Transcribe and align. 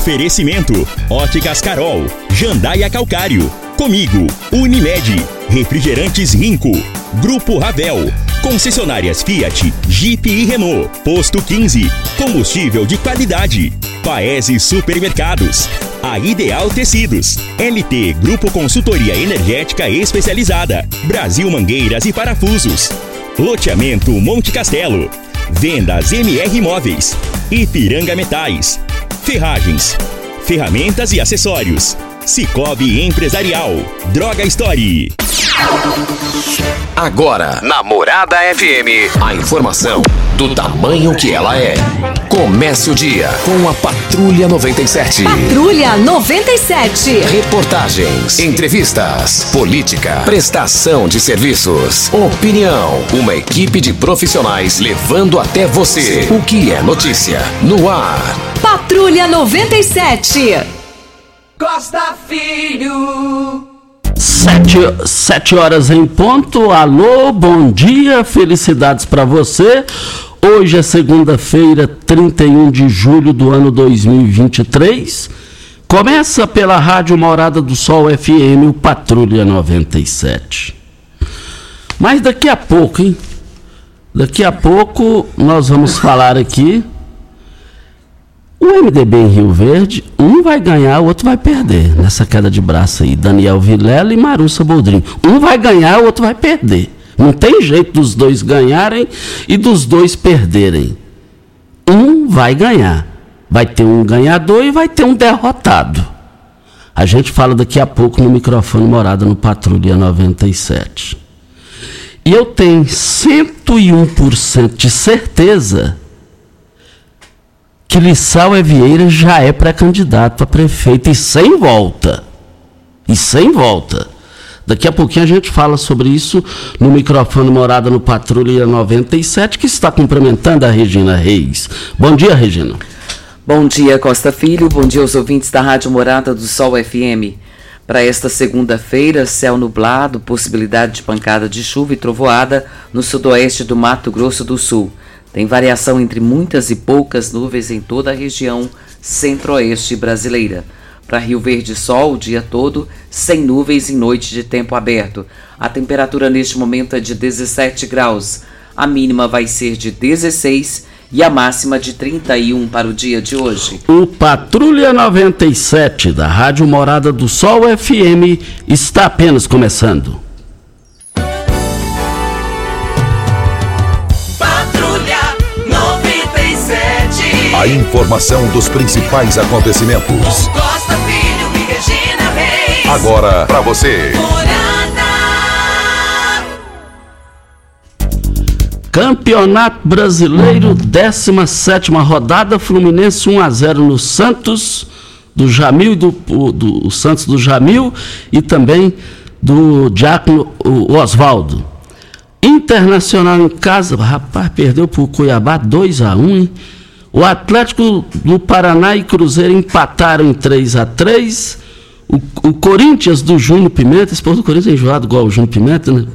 Oferecimento: 0.00 0.88
Óticas 1.10 1.60
Carol, 1.60 2.06
Jandaia 2.30 2.88
Calcário. 2.88 3.52
Comigo, 3.76 4.26
Unimed, 4.50 5.26
Refrigerantes 5.50 6.32
Rinco, 6.32 6.72
Grupo 7.20 7.58
Ravel, 7.58 8.10
Concessionárias 8.40 9.22
Fiat, 9.22 9.70
Jeep 9.86 10.26
e 10.26 10.46
Renault, 10.46 10.88
Posto 11.04 11.42
15, 11.42 11.90
Combustível 12.16 12.86
de 12.86 12.96
qualidade, 12.96 13.74
Paese 14.02 14.58
Supermercados, 14.58 15.68
a 16.02 16.18
Ideal 16.18 16.70
Tecidos, 16.70 17.36
LT 17.58 18.14
Grupo 18.22 18.50
Consultoria 18.50 19.14
Energética 19.14 19.86
Especializada, 19.88 20.88
Brasil 21.04 21.50
Mangueiras 21.50 22.06
e 22.06 22.12
Parafusos, 22.12 22.88
Loteamento 23.38 24.12
Monte 24.12 24.50
Castelo, 24.50 25.10
Vendas 25.50 26.10
MR 26.10 26.56
Imóveis, 26.56 27.14
Ipiranga 27.50 28.16
Metais, 28.16 28.80
Ferragens, 29.30 29.96
Ferramentas 30.42 31.12
e 31.12 31.20
Acessórios. 31.20 31.96
Cicobi 32.26 33.06
Empresarial. 33.06 33.76
Droga 34.06 34.42
Story. 34.42 35.12
Agora, 36.96 37.60
na 37.62 37.80
Morada 37.84 38.36
FM, 38.52 39.22
a 39.22 39.32
informação 39.32 40.02
do 40.36 40.52
tamanho 40.52 41.14
que 41.14 41.32
ela 41.32 41.56
é. 41.56 41.74
Comece 42.28 42.90
o 42.90 42.94
dia 42.94 43.28
com 43.44 43.68
a 43.68 43.74
Patrulha 43.74 44.48
97. 44.48 45.22
Patrulha 45.22 45.96
97. 45.96 47.20
Reportagens, 47.20 48.40
entrevistas, 48.40 49.44
política, 49.52 50.22
prestação 50.24 51.06
de 51.06 51.20
serviços, 51.20 52.12
opinião. 52.12 53.04
Uma 53.12 53.36
equipe 53.36 53.80
de 53.80 53.92
profissionais 53.92 54.80
levando 54.80 55.38
até 55.38 55.68
você 55.68 56.26
o 56.32 56.42
que 56.42 56.72
é 56.72 56.82
notícia 56.82 57.40
no 57.62 57.88
ar. 57.88 58.50
Patrulha 59.00 59.26
97. 59.26 60.58
Costa 61.58 62.14
Filho. 62.28 63.66
Sete, 64.14 64.76
sete 65.06 65.54
horas 65.54 65.88
em 65.88 66.06
ponto. 66.06 66.70
Alô, 66.70 67.32
bom 67.32 67.72
dia, 67.72 68.22
felicidades 68.22 69.06
para 69.06 69.24
você. 69.24 69.86
Hoje 70.42 70.76
é 70.76 70.82
segunda-feira, 70.82 71.88
31 71.88 72.70
de 72.70 72.90
julho 72.90 73.32
do 73.32 73.50
ano 73.50 73.70
2023. 73.70 75.30
Começa 75.88 76.46
pela 76.46 76.78
Rádio 76.78 77.16
Morada 77.16 77.62
do 77.62 77.74
Sol 77.74 78.06
FM, 78.10 78.68
o 78.68 78.74
Patrulha 78.74 79.46
97. 79.46 80.76
Mas 81.98 82.20
daqui 82.20 82.50
a 82.50 82.56
pouco, 82.56 83.00
hein? 83.00 83.16
Daqui 84.14 84.44
a 84.44 84.52
pouco 84.52 85.26
nós 85.38 85.70
vamos 85.70 85.98
falar 85.98 86.36
aqui 86.36 86.84
o 88.60 88.82
MDB 88.84 89.16
em 89.16 89.28
Rio 89.28 89.50
Verde, 89.50 90.04
um 90.18 90.42
vai 90.42 90.60
ganhar, 90.60 91.00
o 91.00 91.06
outro 91.06 91.24
vai 91.24 91.38
perder 91.38 91.96
nessa 91.96 92.26
queda 92.26 92.50
de 92.50 92.60
braço 92.60 93.02
aí. 93.02 93.16
Daniel 93.16 93.58
Vilela 93.58 94.12
e 94.12 94.18
Marussa 94.18 94.62
Boldrin. 94.62 95.02
Um 95.26 95.40
vai 95.40 95.56
ganhar, 95.56 95.98
o 96.00 96.04
outro 96.04 96.22
vai 96.22 96.34
perder. 96.34 96.94
Não 97.16 97.32
tem 97.32 97.62
jeito 97.62 97.92
dos 97.92 98.14
dois 98.14 98.42
ganharem 98.42 99.08
e 99.48 99.56
dos 99.56 99.86
dois 99.86 100.14
perderem. 100.14 100.94
Um 101.88 102.28
vai 102.28 102.54
ganhar. 102.54 103.06
Vai 103.50 103.64
ter 103.64 103.82
um 103.82 104.04
ganhador 104.04 104.62
e 104.62 104.70
vai 104.70 104.88
ter 104.88 105.04
um 105.04 105.14
derrotado. 105.14 106.06
A 106.94 107.06
gente 107.06 107.32
fala 107.32 107.54
daqui 107.54 107.80
a 107.80 107.86
pouco 107.86 108.22
no 108.22 108.28
microfone 108.28 108.84
morada 108.84 109.24
no 109.24 109.34
Patrulha 109.34 109.96
97. 109.96 111.16
E 112.24 112.32
eu 112.32 112.44
tenho 112.44 112.84
101% 112.84 114.76
de 114.76 114.90
certeza 114.90 115.99
que 117.90 117.98
Lissau 117.98 118.56
Evieira 118.56 119.10
já 119.10 119.40
é 119.40 119.50
pré-candidato 119.50 120.44
a 120.44 120.46
prefeito 120.46 121.10
e 121.10 121.14
sem 121.14 121.58
volta. 121.58 122.22
E 123.08 123.16
sem 123.16 123.50
volta. 123.50 124.06
Daqui 124.64 124.86
a 124.86 124.92
pouquinho 124.92 125.24
a 125.24 125.26
gente 125.26 125.50
fala 125.50 125.76
sobre 125.76 126.08
isso 126.08 126.42
no 126.78 126.88
microfone 126.88 127.50
Morada 127.50 127.90
no 127.90 127.98
Patrulha 127.98 128.64
97, 128.64 129.58
que 129.58 129.66
está 129.66 129.90
cumprimentando 129.90 130.64
a 130.64 130.70
Regina 130.70 131.16
Reis. 131.16 131.68
Bom 131.98 132.14
dia, 132.14 132.32
Regina. 132.32 132.76
Bom 133.44 133.66
dia, 133.66 133.98
Costa 133.98 134.30
Filho. 134.30 134.68
Bom 134.68 134.86
dia 134.86 135.00
aos 135.00 135.16
ouvintes 135.16 135.50
da 135.50 135.60
Rádio 135.60 135.90
Morada 135.90 136.32
do 136.32 136.42
Sol 136.42 136.74
FM. 136.76 137.40
Para 137.88 138.04
esta 138.04 138.28
segunda-feira, 138.28 139.26
céu 139.26 139.58
nublado, 139.58 140.20
possibilidade 140.20 140.92
de 140.92 141.02
pancada 141.02 141.48
de 141.48 141.64
chuva 141.64 141.94
e 141.94 141.96
trovoada 141.96 142.66
no 142.92 143.02
sudoeste 143.02 143.64
do 143.64 143.74
Mato 143.74 144.12
Grosso 144.12 144.44
do 144.44 144.56
Sul. 144.56 144.92
Tem 145.32 145.46
variação 145.46 146.00
entre 146.00 146.18
muitas 146.20 146.70
e 146.70 146.76
poucas 146.76 147.32
nuvens 147.32 147.70
em 147.70 147.80
toda 147.80 148.10
a 148.10 148.14
região 148.14 148.68
centro-oeste 149.00 149.94
brasileira. 149.96 150.64
Para 151.06 151.18
Rio 151.18 151.40
Verde, 151.40 151.74
sol 151.74 152.14
o 152.14 152.18
dia 152.18 152.40
todo, 152.40 152.86
sem 153.10 153.42
nuvens 153.42 153.90
em 153.90 153.96
noite 153.96 154.32
de 154.32 154.44
tempo 154.44 154.74
aberto. 154.74 155.26
A 155.58 155.68
temperatura 155.68 156.30
neste 156.30 156.58
momento 156.58 156.94
é 156.94 157.00
de 157.00 157.14
17 157.14 157.86
graus. 157.86 158.42
A 158.76 158.86
mínima 158.86 159.26
vai 159.26 159.46
ser 159.46 159.76
de 159.76 159.90
16 159.90 160.86
e 161.12 161.22
a 161.22 161.30
máxima 161.30 161.78
de 161.78 161.94
31 161.94 162.68
para 162.68 162.86
o 162.86 162.94
dia 162.94 163.20
de 163.20 163.36
hoje. 163.36 163.80
O 163.88 164.06
Patrulha 164.06 164.92
97 164.92 166.12
da 166.12 166.28
Rádio 166.28 166.66
Morada 166.66 167.12
do 167.12 167.28
Sol 167.28 167.62
FM 167.76 168.40
está 168.68 169.06
apenas 169.06 169.46
começando. 169.46 170.29
A 177.60 177.66
informação 177.66 178.48
dos 178.52 178.70
principais 178.70 179.36
acontecimentos. 179.36 180.48
Costa 180.48 180.96
Filho 180.96 181.50
e 181.54 181.70
Regina 181.70 182.30
Reis. 182.30 182.86
Agora 182.86 183.44
para 183.44 183.60
você. 183.60 184.12
Campeonato 188.90 189.86
Brasileiro, 189.86 190.74
17 190.74 191.90
rodada, 191.90 192.58
Fluminense 192.58 193.28
1 193.28 193.38
a 193.38 193.50
0 193.50 193.84
no 193.84 193.98
Santos, 193.98 194.86
do 195.36 195.46
Jamil 195.46 195.94
do, 195.94 196.12
do, 196.12 196.52
do 196.52 196.90
Santos 196.90 197.26
do 197.26 197.36
Jamil 197.36 197.92
e 198.32 198.40
também 198.40 198.94
do 199.42 199.90
Diácono 199.90 200.50
Oswaldo. 200.64 201.62
Internacional 202.42 203.38
em 203.38 203.50
casa, 203.50 203.96
rapaz, 203.96 204.48
perdeu 204.48 204.88
para 204.88 205.02
o 205.02 205.08
Cuiabá 205.08 205.58
2 205.58 206.00
a 206.00 206.16
1 206.16 206.30
hein? 206.30 206.50
O 207.12 207.24
Atlético 207.24 208.04
do 208.24 208.38
Paraná 208.38 208.96
e 208.96 209.02
Cruzeiro 209.02 209.52
empataram 209.52 210.30
em 210.30 210.34
3 210.34 210.76
a 210.76 210.86
3 210.86 211.70
o, 212.10 212.48
o 212.48 212.54
Corinthians 212.54 213.22
do 213.22 213.38
Júnior 213.38 213.70
Pimenta, 213.70 214.12
esse 214.12 214.22
povo 214.22 214.36
do 214.36 214.42
Corinthians 214.42 214.72
é 214.72 214.74
enjoado 214.74 215.06
igual 215.06 215.24
o 215.24 215.30
Júnior 215.30 215.52
Pimenta, 215.52 215.92
né? 215.92 216.06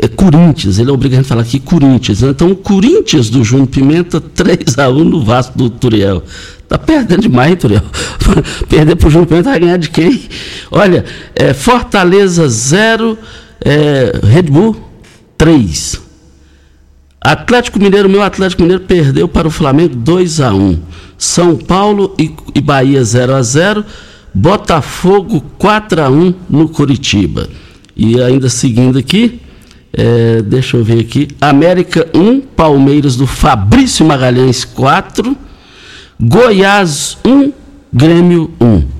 É 0.00 0.08
Corinthians, 0.08 0.78
ele 0.78 0.90
é 0.90 0.92
obrigado 0.92 1.20
a 1.20 1.24
falar 1.24 1.42
aqui 1.42 1.60
Corinthians. 1.60 2.22
Né? 2.22 2.30
Então, 2.30 2.50
o 2.50 2.56
Corinthians 2.56 3.30
do 3.30 3.44
Júnior 3.44 3.68
Pimenta, 3.68 4.20
3 4.20 4.78
a 4.78 4.88
1 4.88 5.04
no 5.04 5.24
Vasco 5.24 5.56
do 5.56 5.70
Turiel. 5.70 6.22
Tá 6.68 6.76
perdendo 6.78 7.22
demais, 7.22 7.56
Turiel. 7.56 7.82
Perder 8.68 8.96
pro 8.96 9.08
Júnior 9.08 9.28
Pimenta 9.28 9.50
vai 9.50 9.60
ganhar 9.60 9.76
de 9.76 9.90
quem? 9.90 10.20
Olha, 10.70 11.04
é, 11.34 11.54
Fortaleza 11.54 12.48
0, 12.48 13.16
é, 13.60 14.20
Red 14.24 14.42
Bull 14.42 14.76
3. 15.36 16.07
Atlético 17.20 17.78
Mineiro, 17.80 18.08
meu 18.08 18.22
Atlético 18.22 18.62
Mineiro 18.62 18.84
perdeu 18.84 19.28
para 19.28 19.48
o 19.48 19.50
Flamengo 19.50 19.94
2 19.96 20.40
a 20.40 20.54
1. 20.54 20.78
São 21.16 21.56
Paulo 21.56 22.14
e, 22.18 22.32
e 22.54 22.60
Bahia 22.60 23.02
0 23.02 23.34
a 23.34 23.42
0. 23.42 23.84
Botafogo 24.32 25.42
4 25.58 26.02
a 26.02 26.08
1 26.08 26.34
no 26.48 26.68
Curitiba. 26.68 27.48
E 27.96 28.20
ainda 28.20 28.48
seguindo 28.48 28.98
aqui, 28.98 29.40
é, 29.92 30.42
deixa 30.42 30.76
eu 30.76 30.84
ver 30.84 31.00
aqui, 31.00 31.28
América 31.40 32.06
1, 32.14 32.40
Palmeiras 32.40 33.16
do 33.16 33.26
Fabrício 33.26 34.06
Magalhães 34.06 34.64
4, 34.64 35.36
Goiás 36.20 37.18
1, 37.24 37.52
Grêmio 37.92 38.50
1. 38.60 38.97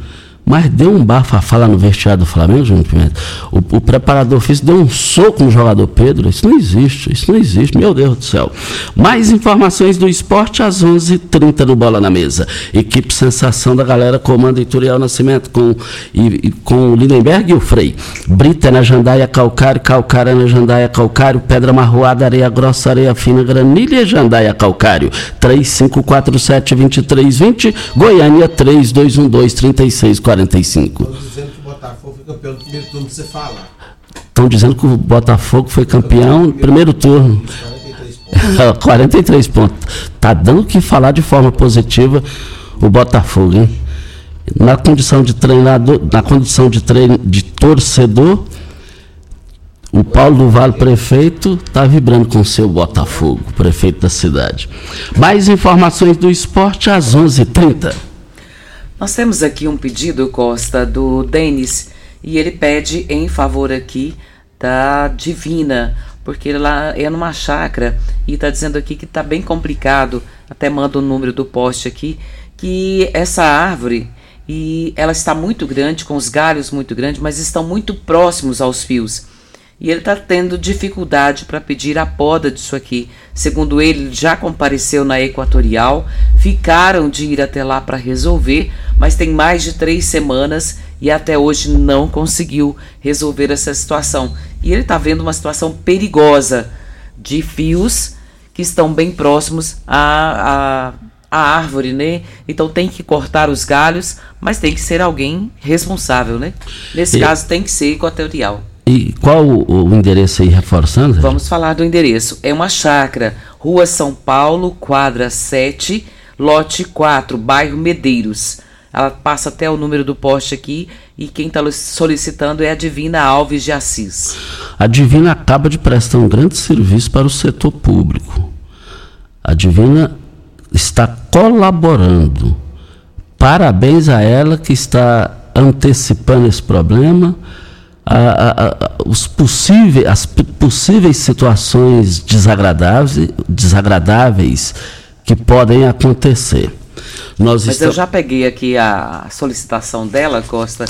Mas 0.49 0.71
deu 0.71 0.91
um 0.91 1.05
bafafá 1.05 1.59
lá 1.59 1.69
no 1.69 1.77
vestiário 1.77 2.21
do 2.21 2.27
Flamengo, 2.27 2.65
Júnior 2.65 2.87
Pimenta. 2.87 3.21
O, 3.53 3.59
o, 3.59 3.83
preparador 3.83 4.41
físico 4.41 4.69
deu 4.69 4.77
um 4.77 4.89
soco 4.89 5.45
no 5.45 5.51
jogador 5.51 5.87
Pedro. 5.89 6.31
Isso 6.31 6.49
não 6.49 6.57
existe, 6.57 7.13
isso 7.13 7.31
não 7.31 7.39
existe, 7.39 7.77
meu 7.77 7.93
Deus 7.93 8.17
do 8.17 8.25
céu. 8.25 8.51
Mais 8.97 9.31
informações 9.31 9.99
do 9.99 10.09
esporte 10.09 10.63
às 10.63 10.83
11:30 10.83 11.13
h 11.13 11.19
30 11.31 11.67
no 11.67 11.77
Bola 11.77 12.01
na 12.01 12.09
Mesa. 12.09 12.49
Equipe 12.73 13.13
Sensação 13.13 13.77
da 13.77 13.85
galera 13.85 14.19
comanda 14.19 14.59
Ituriel 14.59 14.99
Nascimento 14.99 15.51
com, 15.51 15.77
e, 16.15 16.51
com 16.65 16.93
o 16.93 16.97
Lindenberg 16.97 17.51
e 17.51 17.55
o 17.55 17.61
Frei. 17.61 17.95
Brita 18.27 18.71
na 18.71 18.81
Jandaia 18.83 19.29
Calcário, 19.29 19.83
Calcário 19.83 20.35
na 20.35 20.47
Jandaia 20.47 20.89
Calcário, 20.89 21.41
Pedra 21.41 21.75
Marroada, 21.75 22.25
Areia 22.25 22.49
Grossa, 22.49 22.89
Areia 22.89 23.15
Fina, 23.15 23.43
Granilha 23.43 24.07
Jandaia 24.07 24.55
Calcário. 24.55 25.11
3547-2320, 25.41 27.75
Goiânia 27.95 28.49
3212 28.49 29.55
3640. 29.55 30.38
45. 30.47 31.03
Estão 31.03 31.19
dizendo 31.19 31.51
que 31.51 31.59
o 31.59 31.63
Botafogo 31.65 32.15
foi 32.15 32.25
campeão 32.25 32.53
no 32.53 32.59
primeiro 32.59 32.87
turno, 32.87 33.11
você 33.11 33.25
fala. 33.25 33.69
Estão 34.15 34.49
dizendo 34.49 34.75
que 34.75 34.87
o 34.87 34.97
Botafogo 34.97 35.69
foi 35.69 35.87
campeão 35.87 36.47
no 36.47 36.53
primeiro 36.53 36.93
turno. 36.93 37.43
43 38.81 39.49
pontos. 39.49 40.11
Tá 40.21 40.33
dando 40.35 40.65
que 40.65 40.81
falar 40.81 41.13
de 41.13 41.23
forma 41.23 41.51
positiva 41.51 42.23
o 42.81 42.89
Botafogo, 42.89 43.57
hein? 43.57 43.71
Na 44.59 44.77
condição 44.77 45.23
de 45.23 45.35
treinador, 45.35 46.01
na 46.11 46.23
condição 46.23 46.71
de, 46.71 46.81
treino, 46.81 47.19
de 47.19 47.43
torcedor, 47.43 48.45
o 49.93 50.03
Paulo 50.05 50.37
do 50.37 50.51
Vale, 50.51 50.75
prefeito, 50.75 51.59
está 51.67 51.85
vibrando 51.85 52.29
com 52.29 52.41
o 52.41 52.45
seu 52.45 52.69
Botafogo, 52.69 53.41
prefeito 53.57 54.01
da 54.01 54.09
cidade. 54.09 54.69
Mais 55.17 55.49
informações 55.49 56.17
do 56.17 56.31
esporte 56.31 56.89
às 56.89 57.15
11:30. 57.15 57.41
h 57.41 57.45
30 57.53 58.09
Nós 59.01 59.15
temos 59.15 59.45
aqui 59.45 59.69
um 59.69 59.77
pedido, 59.77 60.29
Costa, 60.29 60.85
do 60.85 61.23
Denis, 61.23 61.91
e 62.21 62.37
ele 62.37 62.51
pede 62.51 63.07
em 63.09 63.29
favor 63.29 63.71
aqui 63.71 64.17
da 64.59 65.07
Divina, 65.07 65.97
porque 66.25 66.53
lá 66.53 66.99
é 66.99 67.09
numa 67.09 67.33
chácara 67.33 67.97
e 68.27 68.35
está 68.35 68.51
dizendo 68.51 68.77
aqui 68.77 68.97
que 68.97 69.05
está 69.05 69.23
bem 69.23 69.41
complicado. 69.41 70.21
Até 70.51 70.69
manda 70.69 70.99
o 70.99 71.03
número 71.03 71.33
do 71.33 71.45
poste 71.45 71.87
aqui, 71.87 72.19
que 72.57 73.09
essa 73.15 73.45
árvore 73.45 74.11
e 74.49 74.93
ela 74.97 75.13
está 75.13 75.33
muito 75.33 75.65
grande, 75.65 76.05
com 76.05 76.17
os 76.17 76.29
galhos 76.29 76.73
muito 76.73 76.93
grandes, 76.93 77.21
mas 77.21 77.39
estão 77.39 77.63
muito 77.63 77.95
próximos 77.95 78.61
aos 78.61 78.83
fios 78.83 79.28
e 79.81 79.91
ele 79.91 80.01
está 80.01 80.17
tendo 80.17 80.59
dificuldade 80.59 81.45
para 81.45 81.61
pedir 81.61 81.99
a 81.99 82.05
poda 82.05 82.51
disso 82.51 82.75
aqui. 82.75 83.09
Segundo 83.33 83.81
ele, 83.81 84.13
já 84.13 84.37
compareceu 84.37 85.05
na 85.05 85.21
Equatorial, 85.21 86.07
ficaram 86.37 87.09
de 87.09 87.27
ir 87.27 87.41
até 87.41 87.63
lá 87.63 87.81
para 87.81 87.97
resolver, 87.97 88.73
mas 88.97 89.15
tem 89.15 89.31
mais 89.31 89.63
de 89.63 89.75
três 89.75 90.05
semanas 90.05 90.79
e 91.01 91.11
até 91.11 91.39
hoje 91.39 91.71
não 91.71 92.09
conseguiu 92.09 92.77
resolver 93.01 93.53
essa 93.53 93.73
situação. 93.73 94.35
E 94.63 94.73
ele 94.73 94.83
está 94.83 94.99
vendo 94.99 95.21
uma 95.21 95.33
situação 95.33 95.73
perigosa 95.73 96.71
de 97.17 97.41
fios 97.41 98.17
que 98.53 98.63
estão 98.63 98.93
bem 98.93 99.13
próximos 99.13 99.77
à, 99.87 100.93
à, 101.31 101.39
à 101.39 101.57
árvore, 101.57 101.93
né? 101.93 102.23
Então 102.49 102.69
tem 102.69 102.89
que 102.89 103.05
cortar 103.05 103.49
os 103.49 103.65
galhos, 103.65 104.17
mas 104.41 104.59
tem 104.59 104.75
que 104.75 104.81
ser 104.81 105.01
alguém 105.01 105.53
responsável, 105.61 106.37
né? 106.37 106.53
Nesse 106.93 107.21
caso 107.21 107.47
tem 107.47 107.63
que 107.63 107.71
ser 107.71 107.93
equatorial. 107.93 108.65
E 108.89 109.13
qual 109.21 109.45
o, 109.47 109.85
o 109.85 109.95
endereço 109.95 110.41
aí, 110.41 110.49
reforçando? 110.49 111.21
Vamos 111.21 111.47
falar 111.47 111.75
do 111.75 111.85
endereço. 111.85 112.39
É 112.43 112.55
uma 112.55 112.71
chácara, 112.71 113.37
Rua 113.59 113.85
São 113.85 114.15
Paulo, 114.15 114.71
quadra 114.81 115.29
7, 115.29 116.07
lote 116.39 116.85
4, 116.85 117.37
bairro 117.37 117.77
Medeiros. 117.77 118.61
Ela 118.91 119.11
passa 119.11 119.51
até 119.51 119.69
o 119.69 119.77
número 119.77 120.03
do 120.03 120.15
poste 120.15 120.55
aqui 120.55 120.89
e 121.19 121.29
quem 121.29 121.49
está 121.49 121.61
solicitando 121.71 122.63
é 122.63 122.71
a 122.71 122.75
Divina 122.75 123.21
Alves 123.21 123.63
de 123.63 123.73
Assis. 123.73 124.35
A 124.79 124.87
Divina 124.87 125.33
acaba 125.33 125.69
de 125.69 125.79
prestar 125.79 126.17
um 126.17 126.27
grande 126.27 126.57
serviço 126.57 127.11
para 127.11 127.27
o 127.27 127.31
setor 127.31 127.73
público. 127.73 128.51
A 129.45 129.53
Divina 129.53 130.17
está 130.73 131.07
colaborando. 131.07 132.57
Parabéns 133.37 134.09
a 134.09 134.23
ela 134.23 134.57
que 134.57 134.73
está 134.73 135.37
antecipando 135.55 136.47
esse 136.47 136.63
problema 136.63 137.37
a, 138.11 138.67
a, 138.67 139.03
os 139.07 139.27
possíveis, 139.27 140.07
as 140.07 140.25
possíveis 140.27 141.19
situações 141.19 142.21
desagradáveis, 142.21 143.29
desagradáveis 143.47 144.75
que 145.25 145.37
podem 145.37 145.87
acontecer. 145.87 146.73
Nós 147.39 147.67
Mas 147.67 147.83
eu 147.83 147.93
já 147.93 148.07
peguei 148.07 148.47
aqui 148.47 148.79
a 148.79 149.27
solicitação 149.31 150.07
dela, 150.07 150.43
Costa, 150.43 150.87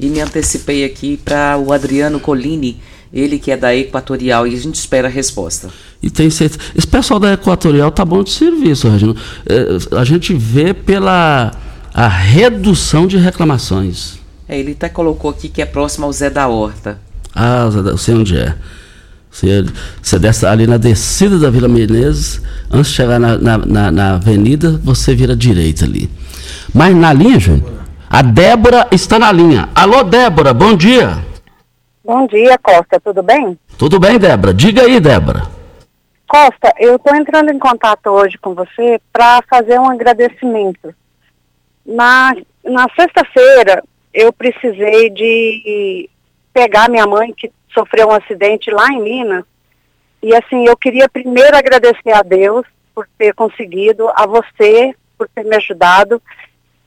e 0.00 0.08
me 0.08 0.20
antecipei 0.20 0.84
aqui 0.84 1.18
para 1.22 1.58
o 1.58 1.72
Adriano 1.72 2.18
Colini, 2.18 2.80
ele 3.12 3.38
que 3.38 3.50
é 3.50 3.56
da 3.56 3.76
Equatorial, 3.76 4.46
e 4.46 4.54
a 4.54 4.58
gente 4.58 4.76
espera 4.76 5.08
a 5.08 5.10
resposta. 5.10 5.68
E 6.02 6.10
tem 6.10 6.30
certeza. 6.30 6.58
Esse 6.74 6.86
pessoal 6.86 7.20
da 7.20 7.34
Equatorial 7.34 7.90
tá 7.90 8.04
bom 8.04 8.22
de 8.22 8.30
serviço, 8.30 8.88
Regina. 8.88 9.14
É, 9.46 9.96
a 9.98 10.04
gente 10.04 10.32
vê 10.32 10.72
pela 10.72 11.52
a 11.92 12.08
redução 12.08 13.06
de 13.06 13.18
reclamações. 13.18 14.21
É, 14.52 14.58
ele 14.58 14.72
até 14.72 14.90
colocou 14.90 15.30
aqui 15.30 15.48
que 15.48 15.62
é 15.62 15.64
próximo 15.64 16.04
ao 16.04 16.12
Zé 16.12 16.28
da 16.28 16.46
Horta. 16.46 16.98
Ah, 17.34 17.70
eu 17.72 17.96
sei 17.96 18.14
onde 18.14 18.36
é. 18.36 18.54
Você, 19.30 19.64
você 20.02 20.18
desce 20.18 20.44
ali 20.44 20.66
na 20.66 20.76
descida 20.76 21.38
da 21.38 21.48
Vila 21.48 21.68
Menezes, 21.68 22.42
antes 22.70 22.90
de 22.90 22.96
chegar 22.96 23.18
na, 23.18 23.38
na, 23.38 23.56
na, 23.56 23.90
na 23.90 24.14
avenida, 24.16 24.78
você 24.84 25.14
vira 25.14 25.34
direita 25.34 25.86
ali. 25.86 26.10
Mas 26.74 26.94
na 26.94 27.14
linha, 27.14 27.40
Júnior, 27.40 27.80
a 28.10 28.20
Débora 28.20 28.88
está 28.92 29.18
na 29.18 29.32
linha. 29.32 29.70
Alô, 29.74 30.04
Débora, 30.04 30.52
bom 30.52 30.76
dia. 30.76 31.24
Bom 32.04 32.26
dia, 32.26 32.58
Costa, 32.62 33.00
tudo 33.02 33.22
bem? 33.22 33.58
Tudo 33.78 33.98
bem, 33.98 34.18
Débora. 34.18 34.52
Diga 34.52 34.82
aí, 34.82 35.00
Débora. 35.00 35.44
Costa, 36.28 36.74
eu 36.78 36.96
estou 36.96 37.16
entrando 37.16 37.50
em 37.50 37.58
contato 37.58 38.08
hoje 38.08 38.36
com 38.36 38.54
você 38.54 39.00
para 39.10 39.42
fazer 39.48 39.80
um 39.80 39.88
agradecimento. 39.88 40.94
Na, 41.86 42.34
na 42.62 42.86
sexta-feira, 42.94 43.82
eu 44.12 44.32
precisei 44.32 45.10
de 45.10 46.08
pegar 46.52 46.88
minha 46.88 47.06
mãe, 47.06 47.32
que 47.32 47.50
sofreu 47.72 48.08
um 48.08 48.12
acidente 48.12 48.70
lá 48.70 48.88
em 48.88 49.00
Minas. 49.00 49.44
E 50.22 50.34
assim, 50.34 50.66
eu 50.66 50.76
queria 50.76 51.08
primeiro 51.08 51.56
agradecer 51.56 52.12
a 52.12 52.22
Deus 52.22 52.66
por 52.94 53.08
ter 53.18 53.34
conseguido, 53.34 54.08
a 54.14 54.26
você 54.26 54.94
por 55.16 55.28
ter 55.28 55.44
me 55.44 55.56
ajudado. 55.56 56.20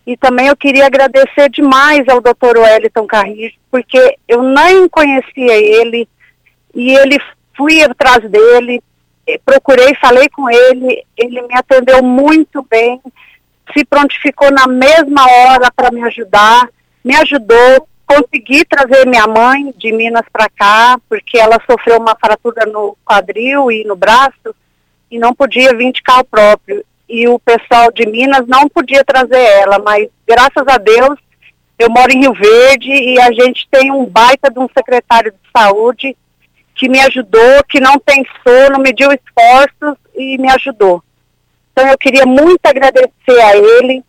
E 0.06 0.16
também 0.16 0.48
eu 0.48 0.56
queria 0.56 0.86
agradecer 0.86 1.50
demais 1.50 2.08
ao 2.08 2.22
Dr. 2.22 2.60
Wellington 2.60 3.08
Carrijo, 3.08 3.56
porque 3.72 4.18
eu 4.28 4.44
nem 4.44 4.88
conhecia 4.88 5.56
ele 5.56 6.08
e 6.76 6.96
ele 6.96 7.18
fui 7.58 7.82
atrás 7.82 8.30
dele, 8.30 8.84
procurei, 9.44 9.96
falei 9.96 10.30
com 10.30 10.50
ele, 10.50 11.04
ele 11.18 11.42
me 11.42 11.56
atendeu 11.56 12.04
muito 12.04 12.62
bem, 12.70 13.02
se 13.76 13.84
prontificou 13.84 14.52
na 14.52 14.68
mesma 14.68 15.26
hora 15.26 15.72
para 15.76 15.90
me 15.90 16.04
ajudar 16.04 16.70
me 17.06 17.16
ajudou, 17.18 17.88
consegui 18.04 18.66
trazer 18.66 19.06
minha 19.06 19.28
mãe 19.28 19.72
de 19.78 19.92
Minas 19.92 20.26
para 20.34 20.50
cá, 20.50 21.00
porque 21.08 21.38
ela 21.38 21.62
sofreu 21.70 22.00
uma 22.00 22.16
fratura 22.16 22.66
no 22.66 22.98
quadril 23.06 23.72
e 23.72 23.84
no 23.84 23.96
braço 23.96 24.56
e 25.12 25.20
não 25.20 25.32
podia 25.32 25.72
vir 25.76 25.92
de 25.92 26.02
carro 26.02 26.26
próprio. 26.26 26.84
E 27.08 27.28
o 27.28 27.38
pessoal 27.38 27.92
de 27.92 28.08
Minas 28.08 28.48
não 28.48 28.68
podia 28.68 29.06
trazer 29.06 29.40
ela, 29.40 29.78
mas 29.78 30.10
graças 30.28 30.68
a 30.68 30.80
Deus 30.80 31.20
eu 31.78 31.92
moro 31.92 32.12
em 32.12 32.22
Rio 32.22 32.34
Verde 32.34 32.90
e 32.90 33.22
a 33.22 33.32
gente 33.32 33.68
tem 33.70 33.92
um 33.92 34.06
baita 34.06 34.50
de 34.50 34.58
um 34.58 34.68
secretário 34.76 35.32
de 35.32 35.38
saúde 35.56 36.18
que 36.74 36.90
me 36.90 37.00
ajudou, 37.02 37.64
que 37.70 37.80
não 37.80 38.00
pensou, 38.00 38.72
não 38.72 38.80
mediu 38.80 39.12
esforços 39.12 39.96
e 40.16 40.40
me 40.40 40.50
ajudou. 40.50 41.04
Então 41.72 41.88
eu 41.88 41.98
queria 42.00 42.26
muito 42.26 42.66
agradecer 42.66 43.40
a 43.42 43.56
ele, 43.56 44.04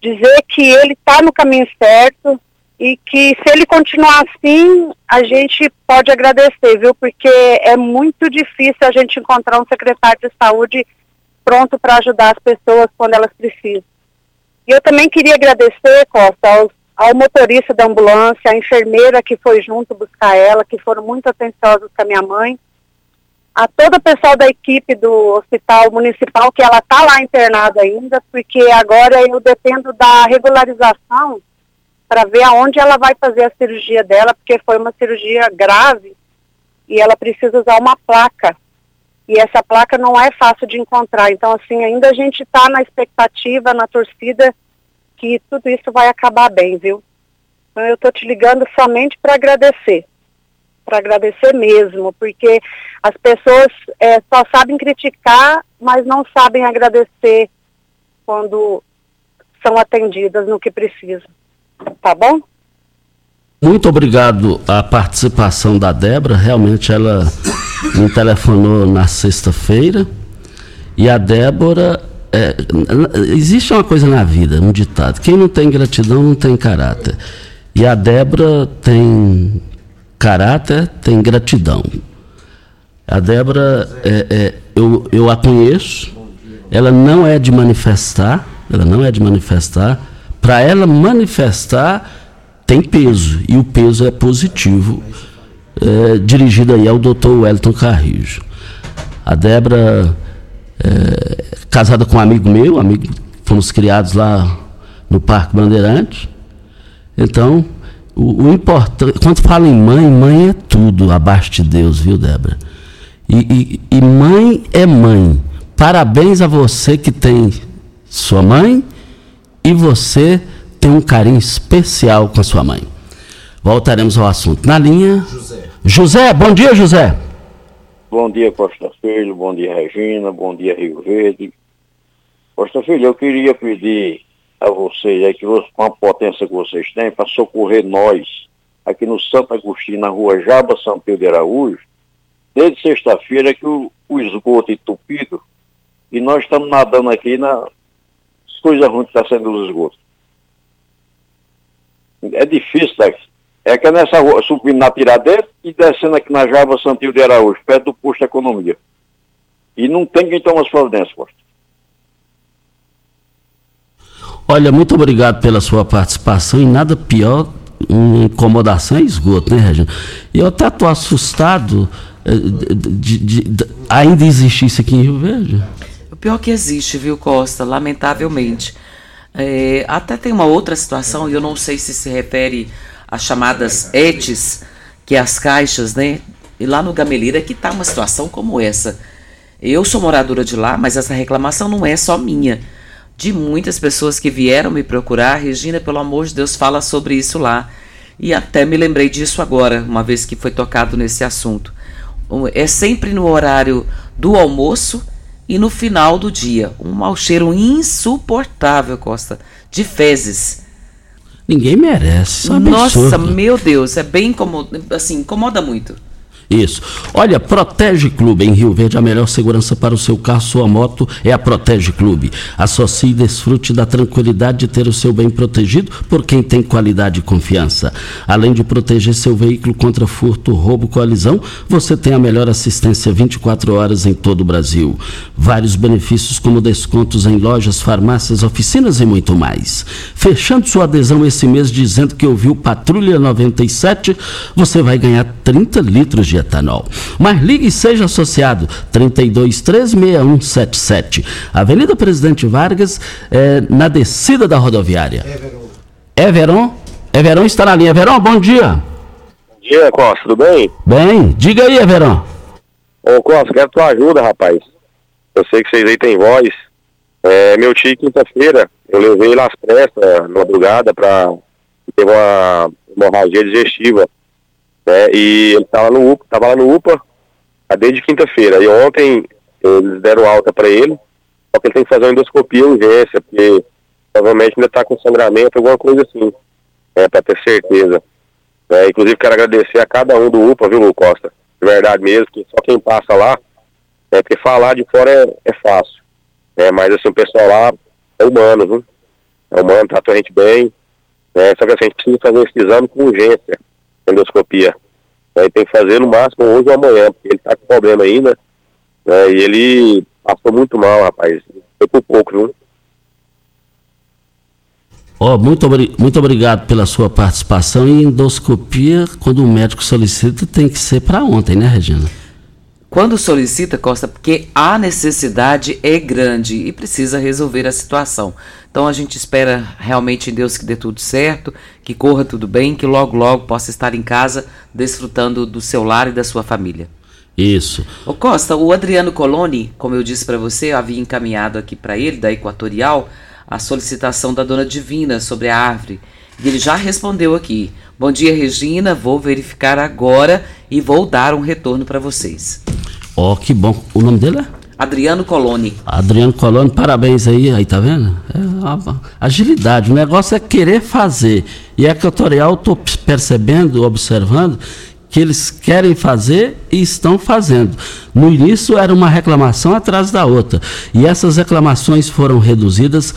dizer 0.00 0.42
que 0.48 0.62
ele 0.62 0.92
está 0.92 1.22
no 1.22 1.32
caminho 1.32 1.66
certo 1.82 2.40
e 2.78 2.96
que 2.98 3.36
se 3.42 3.52
ele 3.52 3.64
continuar 3.64 4.24
assim, 4.24 4.92
a 5.08 5.22
gente 5.22 5.70
pode 5.86 6.10
agradecer, 6.10 6.78
viu? 6.78 6.94
Porque 6.94 7.28
é 7.28 7.76
muito 7.76 8.28
difícil 8.28 8.76
a 8.82 8.92
gente 8.92 9.18
encontrar 9.18 9.60
um 9.60 9.66
secretário 9.66 10.18
de 10.20 10.30
saúde 10.40 10.86
pronto 11.44 11.78
para 11.78 11.96
ajudar 11.98 12.32
as 12.36 12.38
pessoas 12.38 12.88
quando 12.96 13.14
elas 13.14 13.32
precisam. 13.36 13.84
E 14.66 14.72
eu 14.72 14.80
também 14.80 15.08
queria 15.08 15.34
agradecer, 15.34 16.06
Costa, 16.10 16.48
aos, 16.48 16.72
ao 16.96 17.14
motorista 17.14 17.72
da 17.72 17.86
ambulância, 17.86 18.50
a 18.50 18.56
enfermeira 18.56 19.22
que 19.22 19.36
foi 19.36 19.62
junto 19.62 19.94
buscar 19.94 20.36
ela, 20.36 20.64
que 20.64 20.78
foram 20.78 21.02
muito 21.02 21.28
atenciosos 21.28 21.88
com 21.96 22.02
a 22.02 22.04
minha 22.04 22.22
mãe, 22.22 22.58
a 23.56 23.66
todo 23.66 23.94
o 23.94 24.02
pessoal 24.02 24.36
da 24.36 24.46
equipe 24.46 24.94
do 24.94 25.38
hospital 25.38 25.90
municipal, 25.90 26.52
que 26.52 26.62
ela 26.62 26.76
está 26.76 27.02
lá 27.06 27.22
internada 27.22 27.80
ainda, 27.80 28.22
porque 28.30 28.60
agora 28.70 29.22
eu 29.26 29.40
dependo 29.40 29.94
da 29.94 30.26
regularização 30.26 31.40
para 32.06 32.26
ver 32.26 32.42
aonde 32.42 32.78
ela 32.78 32.98
vai 32.98 33.14
fazer 33.18 33.44
a 33.44 33.52
cirurgia 33.56 34.04
dela, 34.04 34.34
porque 34.34 34.60
foi 34.62 34.76
uma 34.76 34.92
cirurgia 34.98 35.48
grave 35.50 36.14
e 36.86 37.00
ela 37.00 37.16
precisa 37.16 37.58
usar 37.58 37.80
uma 37.80 37.96
placa. 38.06 38.54
E 39.26 39.40
essa 39.40 39.62
placa 39.62 39.96
não 39.96 40.20
é 40.20 40.30
fácil 40.32 40.66
de 40.66 40.78
encontrar. 40.78 41.32
Então, 41.32 41.52
assim, 41.52 41.82
ainda 41.82 42.10
a 42.10 42.14
gente 42.14 42.42
está 42.42 42.68
na 42.68 42.82
expectativa, 42.82 43.72
na 43.72 43.86
torcida, 43.86 44.54
que 45.16 45.40
tudo 45.48 45.70
isso 45.70 45.90
vai 45.90 46.08
acabar 46.08 46.50
bem, 46.50 46.76
viu? 46.76 47.02
Então, 47.72 47.84
eu 47.84 47.94
estou 47.94 48.12
te 48.12 48.26
ligando 48.28 48.66
somente 48.78 49.18
para 49.20 49.32
agradecer 49.32 50.04
para 50.86 50.98
agradecer 50.98 51.52
mesmo, 51.52 52.12
porque 52.12 52.60
as 53.02 53.14
pessoas 53.20 53.66
é, 54.00 54.22
só 54.32 54.44
sabem 54.54 54.78
criticar, 54.78 55.64
mas 55.80 56.06
não 56.06 56.24
sabem 56.36 56.64
agradecer 56.64 57.50
quando 58.24 58.82
são 59.64 59.76
atendidas 59.76 60.46
no 60.46 60.60
que 60.60 60.70
precisam. 60.70 61.28
Tá 62.00 62.14
bom? 62.14 62.40
Muito 63.60 63.88
obrigado 63.88 64.60
à 64.68 64.82
participação 64.82 65.78
da 65.78 65.90
Débora. 65.90 66.36
Realmente 66.36 66.92
ela 66.92 67.26
me 67.94 68.08
telefonou 68.12 68.86
na 68.86 69.06
sexta-feira. 69.06 70.06
E 70.96 71.10
a 71.10 71.18
Débora. 71.18 72.02
É, 72.32 72.54
existe 73.32 73.72
uma 73.72 73.84
coisa 73.84 74.06
na 74.06 74.22
vida, 74.22 74.60
um 74.60 74.72
ditado: 74.72 75.20
quem 75.20 75.36
não 75.36 75.48
tem 75.48 75.70
gratidão 75.70 76.22
não 76.22 76.34
tem 76.34 76.56
caráter. 76.56 77.16
E 77.74 77.86
a 77.86 77.94
Débora 77.94 78.66
tem 78.82 79.62
caráter 80.18 80.88
tem 81.00 81.20
gratidão. 81.22 81.82
A 83.06 83.20
Débora, 83.20 83.88
é, 84.02 84.26
é, 84.28 84.54
eu, 84.74 85.06
eu 85.12 85.30
a 85.30 85.36
conheço, 85.36 86.12
ela 86.70 86.90
não 86.90 87.26
é 87.26 87.38
de 87.38 87.52
manifestar, 87.52 88.46
ela 88.72 88.84
não 88.84 89.04
é 89.04 89.12
de 89.12 89.22
manifestar, 89.22 90.00
para 90.40 90.60
ela 90.60 90.86
manifestar, 90.86 92.10
tem 92.66 92.82
peso, 92.82 93.40
e 93.48 93.56
o 93.56 93.62
peso 93.62 94.06
é 94.06 94.10
positivo, 94.10 95.02
é, 95.80 96.18
dirigido 96.18 96.74
aí 96.74 96.88
ao 96.88 96.98
doutor 96.98 97.42
Wellington 97.42 97.72
Carrijo. 97.72 98.42
A 99.24 99.34
Débora, 99.34 100.16
é, 100.82 101.44
casada 101.70 102.04
com 102.04 102.16
um 102.16 102.20
amigo 102.20 102.48
meu, 102.48 102.80
amigo, 102.80 103.06
fomos 103.44 103.70
criados 103.70 104.14
lá 104.14 104.58
no 105.08 105.20
Parque 105.20 105.54
Bandeirante. 105.54 106.28
Então, 107.16 107.64
o, 108.16 108.44
o 108.44 108.52
importante, 108.52 109.18
quando 109.22 109.42
fala 109.42 109.68
em 109.68 109.74
mãe, 109.74 110.10
mãe 110.10 110.48
é 110.48 110.52
tudo 110.54 111.12
abaixo 111.12 111.50
de 111.50 111.62
Deus, 111.62 112.00
viu, 112.00 112.16
Débora? 112.16 112.58
E, 113.28 113.80
e, 113.90 113.96
e 113.98 114.00
mãe 114.00 114.64
é 114.72 114.86
mãe. 114.86 115.38
Parabéns 115.76 116.40
a 116.40 116.46
você 116.46 116.96
que 116.96 117.12
tem 117.12 117.52
sua 118.06 118.42
mãe 118.42 118.82
e 119.62 119.74
você 119.74 120.40
tem 120.80 120.90
um 120.90 121.02
carinho 121.02 121.36
especial 121.36 122.30
com 122.30 122.40
a 122.40 122.44
sua 122.44 122.64
mãe. 122.64 122.82
Voltaremos 123.62 124.16
ao 124.16 124.26
assunto. 124.26 124.66
Na 124.66 124.78
linha. 124.78 125.24
José. 125.28 125.68
José, 125.84 126.32
bom 126.32 126.54
dia, 126.54 126.74
José. 126.74 127.14
Bom 128.10 128.30
dia, 128.30 128.50
Costa 128.50 128.90
Filho. 129.02 129.34
Bom 129.34 129.54
dia, 129.54 129.74
Regina. 129.74 130.32
Bom 130.32 130.54
dia, 130.54 130.74
Rio 130.74 131.02
Verde. 131.02 131.52
Costa 132.54 132.82
Filho, 132.82 133.04
eu 133.04 133.14
queria 133.14 133.54
pedir 133.54 134.25
a 134.60 134.70
vocês 134.70 135.24
aí 135.24 135.34
que 135.34 135.46
com 135.46 135.82
a 135.82 135.90
potência 135.90 136.46
que 136.46 136.52
vocês 136.52 136.92
têm 136.92 137.10
para 137.10 137.26
socorrer 137.26 137.84
nós 137.84 138.46
aqui 138.84 139.04
no 139.04 139.20
Santo 139.20 139.52
Agostinho, 139.52 140.00
na 140.00 140.08
rua 140.08 140.40
Jaba 140.40 140.76
São 140.78 140.98
Pedro 140.98 141.20
de 141.20 141.28
Araújo, 141.28 141.80
desde 142.54 142.80
sexta-feira 142.80 143.52
que 143.52 143.66
o, 143.66 143.92
o 144.08 144.20
esgoto 144.20 144.72
entupido 144.72 145.42
e 146.10 146.20
nós 146.20 146.44
estamos 146.44 146.68
nadando 146.68 147.10
aqui 147.10 147.36
na 147.36 147.66
coisa 148.62 148.88
ruim 148.88 149.04
que 149.04 149.16
está 149.16 149.28
sendo 149.28 149.50
os 149.50 149.68
esgotos. 149.68 149.98
É 152.32 152.44
difícil, 152.44 152.96
tá? 152.96 153.12
É 153.64 153.76
que 153.76 153.86
é 153.86 153.92
nessa 153.92 154.20
rua, 154.20 154.42
subindo 154.42 154.78
na 154.78 154.90
Tiradentes 154.90 155.50
e 155.62 155.72
descendo 155.72 156.16
aqui 156.16 156.32
na 156.32 156.46
Java 156.46 156.78
Santil 156.78 157.12
de 157.12 157.22
Araújo, 157.22 157.60
perto 157.64 157.86
do 157.86 157.94
posto 157.94 158.20
de 158.20 158.24
economia. 158.24 158.76
E 159.76 159.88
não 159.88 160.06
tem 160.06 160.28
quem 160.28 160.40
toma 160.40 160.62
as 160.62 160.68
providências, 160.68 161.12
Costa. 161.12 161.36
Olha, 164.48 164.70
muito 164.70 164.94
obrigado 164.94 165.40
pela 165.40 165.60
sua 165.60 165.84
participação 165.84 166.60
e 166.60 166.64
nada 166.64 166.96
pior 166.96 167.52
uma 167.88 168.24
incomodação 168.24 168.96
é 168.96 169.02
esgoto, 169.02 169.54
né, 169.54 169.60
Regina? 169.60 169.88
Eu 170.32 170.46
até 170.46 170.68
estou 170.68 170.88
assustado 170.88 171.88
eh, 172.24 172.34
de, 172.34 173.18
de, 173.18 173.40
de, 173.42 173.66
ainda 173.88 174.24
existir 174.24 174.66
isso 174.66 174.80
aqui 174.80 174.94
em 174.94 175.02
Rio 175.02 175.18
Verde. 175.18 175.62
O 176.10 176.16
pior 176.16 176.38
que 176.38 176.50
existe, 176.50 176.96
viu, 176.96 177.16
Costa? 177.16 177.64
Lamentavelmente. 177.64 178.74
É, 179.34 179.84
até 179.86 180.16
tem 180.16 180.32
uma 180.32 180.46
outra 180.46 180.74
situação, 180.74 181.28
e 181.28 181.34
eu 181.34 181.40
não 181.40 181.54
sei 181.54 181.76
se 181.76 181.92
se 181.92 182.08
refere 182.08 182.68
às 183.06 183.22
chamadas 183.22 183.90
ETs, 183.92 184.62
que 185.04 185.14
é 185.14 185.18
as 185.18 185.38
caixas, 185.38 185.94
né? 185.94 186.20
E 186.58 186.64
lá 186.64 186.82
no 186.82 186.92
Gameleira 186.92 187.40
que 187.40 187.52
está 187.52 187.70
uma 187.70 187.84
situação 187.84 188.28
como 188.28 188.58
essa. 188.58 188.98
Eu 189.60 189.84
sou 189.84 190.00
moradora 190.00 190.44
de 190.44 190.56
lá, 190.56 190.78
mas 190.78 190.96
essa 190.96 191.12
reclamação 191.12 191.68
não 191.68 191.84
é 191.84 191.96
só 191.96 192.16
minha. 192.16 192.60
De 193.16 193.32
muitas 193.32 193.78
pessoas 193.78 194.20
que 194.20 194.30
vieram 194.30 194.70
me 194.70 194.82
procurar, 194.82 195.36
Regina, 195.36 195.80
pelo 195.80 195.98
amor 195.98 196.26
de 196.26 196.34
Deus, 196.34 196.54
fala 196.54 196.82
sobre 196.82 197.14
isso 197.14 197.38
lá. 197.38 197.70
E 198.18 198.34
até 198.34 198.64
me 198.64 198.76
lembrei 198.76 199.08
disso 199.08 199.40
agora, 199.40 199.82
uma 199.82 200.02
vez 200.02 200.24
que 200.24 200.36
foi 200.36 200.50
tocado 200.50 200.96
nesse 200.96 201.24
assunto. 201.24 201.72
É 202.52 202.66
sempre 202.66 203.12
no 203.12 203.26
horário 203.26 203.86
do 204.18 204.36
almoço 204.36 205.02
e 205.48 205.58
no 205.58 205.70
final 205.70 206.18
do 206.18 206.30
dia. 206.30 206.72
Um 206.78 206.92
mau 206.92 207.14
cheiro 207.14 207.54
insuportável, 207.54 208.98
Costa, 208.98 209.38
de 209.70 209.84
fezes. 209.84 210.62
Ninguém 211.46 211.76
merece. 211.76 212.50
É 212.50 212.58
Nossa, 212.58 213.16
meu 213.16 213.56
Deus, 213.56 213.96
é 213.96 214.02
bem 214.02 214.30
incomoda, 214.30 214.80
assim, 214.90 215.20
incomoda 215.20 215.62
muito. 215.62 215.94
Isso. 216.48 216.80
Olha, 217.12 217.40
Protege 217.40 218.08
Clube 218.08 218.44
em 218.44 218.52
Rio 218.52 218.72
Verde, 218.72 218.96
a 218.96 219.02
melhor 219.02 219.26
segurança 219.26 219.74
para 219.74 219.94
o 219.94 219.98
seu 219.98 220.16
carro, 220.16 220.40
sua 220.40 220.68
moto 220.68 221.08
é 221.24 221.32
a 221.32 221.38
Protege 221.38 221.90
Clube. 221.90 222.30
Associe 222.56 223.10
e 223.10 223.14
desfrute 223.14 223.72
da 223.72 223.84
tranquilidade 223.84 224.58
de 224.58 224.68
ter 224.68 224.86
o 224.86 224.92
seu 224.92 225.12
bem 225.12 225.28
protegido 225.28 225.90
por 226.08 226.24
quem 226.24 226.42
tem 226.42 226.62
qualidade 226.62 227.18
e 227.18 227.22
confiança. 227.22 227.92
Além 228.28 228.52
de 228.52 228.62
proteger 228.62 229.14
seu 229.14 229.34
veículo 229.34 229.74
contra 229.74 230.06
furto, 230.06 230.54
roubo, 230.54 230.86
colisão, 230.86 231.40
você 231.68 231.96
tem 231.96 232.12
a 232.12 232.18
melhor 232.18 232.48
assistência 232.48 233.12
24 233.12 233.74
horas 233.74 234.06
em 234.06 234.14
todo 234.14 234.42
o 234.42 234.44
Brasil. 234.44 234.96
Vários 235.36 235.74
benefícios 235.74 236.38
como 236.38 236.60
descontos 236.60 237.26
em 237.26 237.38
lojas, 237.38 237.80
farmácias, 237.80 238.44
oficinas 238.44 239.00
e 239.00 239.06
muito 239.06 239.34
mais. 239.34 239.84
Fechando 240.14 240.68
sua 240.68 240.84
adesão 240.84 241.26
esse 241.26 241.46
mês 241.46 241.72
dizendo 241.72 242.14
que 242.14 242.26
ouviu 242.26 242.54
Patrulha 242.54 243.18
97, 243.18 244.16
você 244.54 244.80
vai 244.80 244.96
ganhar 244.96 245.24
30 245.42 245.80
litros 245.80 246.26
de 246.26 246.35
de 246.36 246.40
etanol. 246.40 246.84
Mas 247.18 247.40
ligue 247.40 247.66
e 247.66 247.70
seja 247.70 248.04
associado 248.04 248.68
32136177. 248.92 251.24
Avenida 251.52 251.94
Presidente 251.96 252.46
Vargas, 252.46 253.00
é, 253.30 253.62
na 253.68 253.88
descida 253.88 254.46
da 254.46 254.58
rodoviária. 254.58 255.24
Everon. 256.14 256.74
Everon 257.12 257.44
está 257.44 257.64
na 257.64 257.74
linha. 257.74 257.90
Everon, 257.90 258.20
bom 258.20 258.38
dia. 258.38 258.82
Bom 259.48 259.56
dia, 259.62 259.90
Costa, 259.90 260.22
tudo 260.24 260.36
bem? 260.36 260.70
Bem, 260.84 261.34
diga 261.36 261.64
aí, 261.64 261.78
Everon. 261.78 262.22
Ô, 263.02 263.22
Costa, 263.22 263.54
quero 263.54 263.70
tua 263.70 263.86
ajuda, 263.86 264.20
rapaz. 264.22 264.58
Eu 265.34 265.44
sei 265.50 265.62
que 265.62 265.70
vocês 265.70 265.88
aí 265.88 265.96
têm 265.96 266.18
voz. 266.18 266.50
É, 267.22 267.56
meu 267.56 267.72
tio, 267.74 267.96
quinta-feira, 267.96 268.68
eu 268.88 269.00
levei 269.00 269.32
ele 269.32 269.40
às 269.40 269.52
pressas, 269.60 270.22
na 270.22 270.28
madrugada, 270.28 270.94
para 270.94 271.32
ter 271.94 272.04
uma 272.04 272.70
hemorragia 272.96 273.44
digestiva. 273.44 274.08
Né? 274.86 275.08
E 275.12 275.52
ele 275.54 275.64
estava 275.64 275.90
no 275.90 276.12
UPA, 276.12 276.26
tava 276.30 276.46
lá 276.48 276.56
no 276.56 276.72
UPA 276.72 277.00
desde 277.76 278.02
quinta-feira. 278.02 278.62
E 278.62 278.68
ontem 278.68 279.24
eles 279.62 280.00
deram 280.00 280.28
alta 280.28 280.52
para 280.52 280.68
ele, 280.68 280.96
só 281.52 281.60
que 281.60 281.66
ele 281.66 281.74
tem 281.74 281.84
que 281.84 281.88
fazer 281.88 282.04
uma 282.04 282.12
endoscopia 282.12 282.66
urgência, 282.66 283.20
porque 283.20 283.64
provavelmente 284.12 284.54
ainda 284.56 284.66
está 284.66 284.84
com 284.84 284.98
sangramento, 284.98 285.56
alguma 285.56 285.76
coisa 285.76 286.02
assim, 286.02 286.32
né, 286.94 287.08
para 287.08 287.22
ter 287.22 287.38
certeza. 287.42 288.02
É, 288.68 288.88
inclusive 288.88 289.16
quero 289.16 289.34
agradecer 289.34 289.78
a 289.78 289.86
cada 289.86 290.16
um 290.16 290.30
do 290.30 290.50
UPA, 290.50 290.68
viu, 290.68 290.94
Costa? 290.94 291.32
De 291.60 291.66
verdade 291.66 292.02
mesmo, 292.02 292.26
que 292.32 292.46
só 292.50 292.62
quem 292.62 292.78
passa 292.78 293.14
lá, 293.14 293.38
é 294.10 294.22
porque 294.22 294.38
falar 294.38 294.74
de 294.74 294.86
fora 294.90 295.10
é, 295.10 295.36
é 295.44 295.52
fácil. 295.54 296.02
É, 296.56 296.70
mas 296.70 296.94
assim, 296.94 297.08
o 297.08 297.14
pessoal 297.14 297.48
lá 297.48 297.72
é 298.18 298.24
humano, 298.24 298.66
viu? 298.66 298.84
É 299.50 299.60
humano, 299.60 299.88
trata 299.88 300.12
a 300.12 300.16
gente 300.16 300.32
bem. 300.32 300.72
É, 301.34 301.48
só 301.50 301.66
que 301.66 301.72
assim, 301.72 301.76
a 301.82 301.84
gente 301.84 301.94
precisa 301.94 302.18
fazer 302.22 302.48
esse 302.48 302.66
exame 302.66 302.88
com 302.88 303.04
urgência 303.04 303.58
endoscopia. 304.12 304.74
Né, 305.34 305.48
tem 305.50 305.64
que 305.64 305.70
fazer 305.70 306.00
no 306.00 306.08
máximo 306.08 306.44
hoje 306.46 306.68
ou 306.68 306.74
amanhã, 306.74 307.12
porque 307.12 307.28
ele 307.28 307.38
tá 307.38 307.56
com 307.56 307.66
problema 307.66 308.04
ainda. 308.04 308.38
Né, 309.04 309.32
e 309.32 309.42
ele 309.42 310.06
passou 310.22 310.52
muito 310.52 310.78
mal, 310.78 311.02
rapaz. 311.02 311.42
Foi 311.78 311.88
por 311.88 312.02
pouco, 312.02 312.32
viu? 312.32 312.54
Oh, 315.18 315.38
muito, 315.38 315.66
muito 315.98 316.18
obrigado 316.18 316.66
pela 316.66 316.84
sua 316.84 317.08
participação. 317.08 317.88
E 317.88 318.02
endoscopia, 318.02 319.06
quando 319.18 319.42
o 319.42 319.48
médico 319.48 319.82
solicita, 319.82 320.46
tem 320.46 320.68
que 320.68 320.78
ser 320.78 321.00
para 321.00 321.24
ontem, 321.24 321.56
né, 321.56 321.66
Regina? 321.66 322.08
Quando 322.96 323.18
solicita, 323.18 323.76
Costa, 323.76 324.08
porque 324.08 324.48
a 324.54 324.78
necessidade 324.78 325.78
é 325.82 325.98
grande 325.98 326.66
e 326.66 326.72
precisa 326.72 327.18
resolver 327.18 327.66
a 327.66 327.70
situação. 327.70 328.32
Então 328.70 328.88
a 328.88 328.92
gente 328.94 329.18
espera 329.18 329.68
realmente 329.78 330.30
em 330.30 330.34
Deus 330.34 330.56
que 330.56 330.64
dê 330.64 330.76
tudo 330.76 330.98
certo, 330.98 331.52
que 331.84 331.92
corra 331.92 332.24
tudo 332.24 332.48
bem, 332.48 332.74
que 332.74 332.86
logo 332.86 333.14
logo 333.14 333.44
possa 333.44 333.68
estar 333.68 333.94
em 333.94 334.00
casa 334.00 334.46
desfrutando 334.72 335.44
do 335.44 335.60
seu 335.60 335.84
lar 335.84 336.08
e 336.08 336.12
da 336.12 336.24
sua 336.24 336.42
família. 336.42 336.88
Isso. 337.36 337.86
Ô 338.06 338.14
Costa, 338.14 338.56
o 338.56 338.72
Adriano 338.72 339.12
Coloni, 339.12 339.74
como 339.76 339.94
eu 339.94 340.02
disse 340.02 340.24
para 340.24 340.38
você, 340.38 340.72
eu 340.72 340.78
havia 340.78 340.98
encaminhado 340.98 341.58
aqui 341.58 341.76
para 341.76 341.98
ele, 341.98 342.16
da 342.16 342.32
Equatorial, 342.32 343.10
a 343.46 343.58
solicitação 343.58 344.32
da 344.32 344.42
Dona 344.42 344.64
Divina 344.64 345.20
sobre 345.20 345.50
a 345.50 345.58
árvore. 345.58 346.00
E 346.42 346.48
ele 346.48 346.58
já 346.58 346.74
respondeu 346.74 347.34
aqui. 347.34 347.70
Bom 347.98 348.10
dia, 348.10 348.34
Regina. 348.34 348.94
Vou 348.94 349.20
verificar 349.20 349.78
agora 349.78 350.46
e 350.70 350.80
vou 350.80 351.04
dar 351.04 351.34
um 351.34 351.40
retorno 351.40 351.84
para 351.84 351.98
vocês. 351.98 352.64
Ó, 353.16 353.32
oh, 353.32 353.36
que 353.36 353.54
bom. 353.54 353.74
O 353.94 354.02
nome 354.02 354.18
dele 354.18 354.40
é? 354.40 354.46
Adriano 354.78 355.24
Coloni. 355.24 355.72
Adriano 355.86 356.34
Coloni, 356.34 356.68
parabéns 356.68 357.26
aí, 357.26 357.50
aí 357.50 357.64
tá 357.64 357.80
vendo? 357.80 358.14
É 358.28 359.06
agilidade, 359.18 359.90
o 359.90 359.94
negócio 359.94 360.36
é 360.36 360.38
querer 360.38 360.82
fazer. 360.82 361.44
E 361.78 361.86
a 361.86 361.92
Equatorial, 361.92 362.50
eu 362.50 362.56
tô 362.58 362.76
percebendo, 362.76 363.84
observando, 363.84 364.58
que 365.08 365.18
eles 365.18 365.50
querem 365.50 365.94
fazer 365.94 366.58
e 366.70 366.82
estão 366.82 367.18
fazendo. 367.18 367.74
No 368.14 368.30
início 368.30 368.76
era 368.76 368.92
uma 368.92 369.08
reclamação 369.08 369.74
atrás 369.74 370.10
da 370.10 370.26
outra. 370.26 370.60
E 370.92 371.06
essas 371.06 371.38
reclamações 371.38 372.10
foram 372.10 372.38
reduzidas 372.38 373.14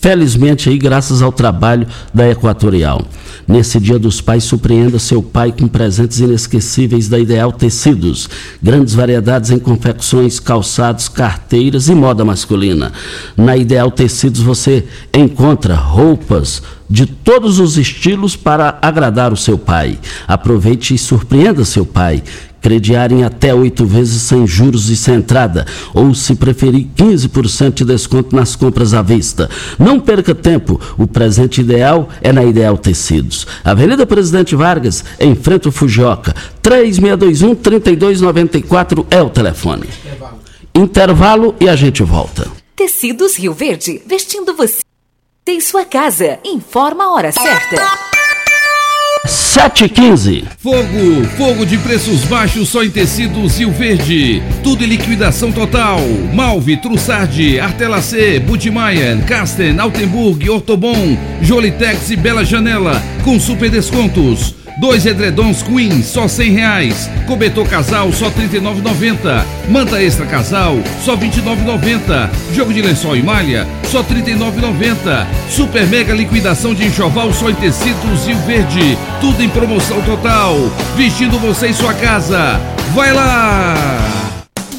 felizmente 0.00 0.68
aí 0.68 0.78
graças 0.78 1.22
ao 1.22 1.30
trabalho 1.30 1.86
da 2.12 2.28
Equatorial. 2.28 3.04
Nesse 3.46 3.80
Dia 3.80 3.98
dos 3.98 4.20
Pais, 4.20 4.44
surpreenda 4.44 4.98
seu 4.98 5.22
pai 5.22 5.52
com 5.52 5.66
presentes 5.66 6.20
inesquecíveis 6.20 7.08
da 7.08 7.18
Ideal 7.18 7.52
Tecidos. 7.52 8.28
Grandes 8.62 8.94
variedades 8.94 9.50
em 9.50 9.58
confecções, 9.58 10.38
calçados, 10.38 11.08
carteiras 11.08 11.88
e 11.88 11.94
moda 11.94 12.24
masculina. 12.24 12.92
Na 13.36 13.56
Ideal 13.56 13.90
Tecidos 13.90 14.40
você 14.40 14.86
encontra 15.12 15.74
roupas 15.74 16.62
de 16.88 17.06
todos 17.06 17.60
os 17.60 17.76
estilos 17.76 18.34
para 18.34 18.78
agradar 18.82 19.32
o 19.32 19.36
seu 19.36 19.56
pai. 19.56 19.98
Aproveite 20.26 20.94
e 20.94 20.98
surpreenda 20.98 21.64
seu 21.64 21.86
pai 21.86 22.22
crediar 22.60 23.12
em 23.12 23.22
até 23.24 23.54
oito 23.54 23.86
vezes 23.86 24.22
sem 24.22 24.44
juros 24.46 24.88
e 24.90 24.96
sem 24.96 25.16
entrada, 25.16 25.66
ou 25.94 26.14
se 26.14 26.34
preferir 26.34 26.88
15% 26.96 27.74
de 27.74 27.84
desconto 27.84 28.34
nas 28.34 28.56
compras 28.56 28.94
à 28.94 29.02
vista. 29.02 29.48
Não 29.78 30.00
perca 30.00 30.34
tempo, 30.34 30.80
o 30.98 31.06
presente 31.06 31.60
ideal 31.60 32.08
é 32.20 32.32
na 32.32 32.44
Ideal 32.44 32.76
Tecidos. 32.76 33.46
Avenida 33.64 34.04
Presidente 34.06 34.56
Vargas, 34.56 35.04
em 35.18 35.34
frente 35.34 35.66
ao 35.66 35.72
Fujioka, 35.72 36.34
3621-3294 36.62 39.06
é 39.10 39.22
o 39.22 39.30
telefone. 39.30 39.86
Intervalo. 40.74 41.54
E 41.60 41.68
a 41.68 41.76
gente 41.76 42.02
volta. 42.02 42.48
Tecidos 42.76 43.36
Rio 43.36 43.52
Verde, 43.52 44.00
vestindo 44.06 44.54
você 44.54 44.80
em 45.46 45.60
sua 45.60 45.84
casa. 45.84 46.38
Informa 46.44 47.04
a 47.04 47.12
hora 47.12 47.30
certa. 47.32 48.09
715. 49.30 50.44
Fogo, 50.58 51.24
fogo 51.36 51.64
de 51.64 51.78
preços 51.78 52.24
baixos 52.24 52.68
só 52.68 52.82
em 52.82 52.90
tecidos 52.90 53.58
Rio 53.58 53.70
Verde. 53.70 54.42
Tudo 54.64 54.82
em 54.82 54.88
liquidação 54.88 55.52
total. 55.52 56.00
Malve, 56.34 56.76
Trussardi, 56.76 57.60
Artelacê, 57.60 58.40
Budmeier, 58.40 59.24
Casten, 59.26 59.78
Altenburg, 59.78 60.50
Ortobon, 60.50 61.16
Jolitex 61.40 62.10
e 62.10 62.16
Bela 62.16 62.44
Janela 62.44 63.00
com 63.24 63.38
super 63.38 63.70
descontos. 63.70 64.59
Dois 64.76 65.06
edredons 65.06 65.62
Queen, 65.62 66.02
só 66.02 66.26
cem 66.26 66.52
reais. 66.52 67.10
Cobertor 67.26 67.66
casal, 67.68 68.12
só 68.12 68.30
trinta 68.30 68.56
e 68.56 68.60
Manta 69.68 70.02
extra 70.02 70.26
casal, 70.26 70.78
só 71.04 71.16
vinte 71.16 71.36
e 71.36 71.42
Jogo 72.54 72.72
de 72.72 72.82
lençol 72.82 73.16
e 73.16 73.22
malha, 73.22 73.66
só 73.84 74.02
trinta 74.02 74.30
e 74.30 74.34
Super 75.48 75.86
mega 75.86 76.14
liquidação 76.14 76.74
de 76.74 76.86
enxoval 76.86 77.32
só 77.32 77.50
em 77.50 77.54
tecidos 77.54 78.26
e 78.26 78.32
o 78.32 78.38
verde. 78.40 78.98
Tudo 79.20 79.42
em 79.42 79.48
promoção 79.48 80.00
total. 80.02 80.56
Vestindo 80.96 81.38
você 81.38 81.68
em 81.68 81.72
sua 81.72 81.94
casa. 81.94 82.60
Vai 82.94 83.12
lá! 83.12 83.74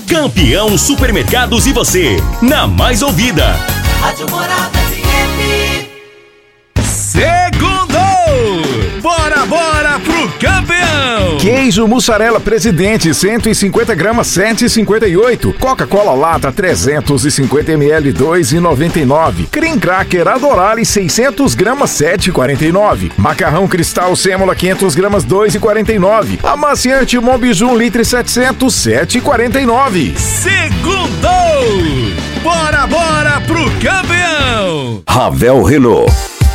Campeão 0.08 0.78
Supermercados 0.78 1.66
e 1.68 1.72
você, 1.72 2.18
na 2.42 2.68
mais 2.68 3.02
ouvida. 3.02 3.56
Rádio 4.02 4.30
Morada 4.30 4.78
FM. 4.78 5.88
Segundo! 6.84 7.71
Campeão! 10.42 11.38
Queijo 11.38 11.88
mussarela 11.88 12.40
presidente, 12.40 13.14
150 13.14 13.94
gramas, 13.94 14.28
7,58. 14.30 15.54
Coca-Cola 15.60 16.14
lata, 16.14 16.52
350 16.52 17.72
ml, 17.74 18.12
2,99. 18.12 19.48
Cream 19.52 19.78
cracker 19.78 20.28
Adorale, 20.28 20.84
600 20.84 21.54
gramas, 21.54 21.92
7,49. 21.92 23.12
Macarrão 23.18 23.68
cristal 23.68 24.16
sêmola, 24.16 24.56
500 24.56 24.96
gramas, 24.96 25.24
2,49. 25.24 26.40
Amaciante 26.44 27.20
Mombiju, 27.20 27.68
1 27.68 27.78
litro 27.78 28.02
e 28.02 28.06
700, 28.06 28.74
7,49. 28.74 30.18
Segundo! 30.18 31.28
Bora, 32.42 32.88
bora 32.88 33.42
pro 33.42 33.66
campeão! 33.80 35.04
Ravel 35.08 35.62
Renault. 35.62 36.41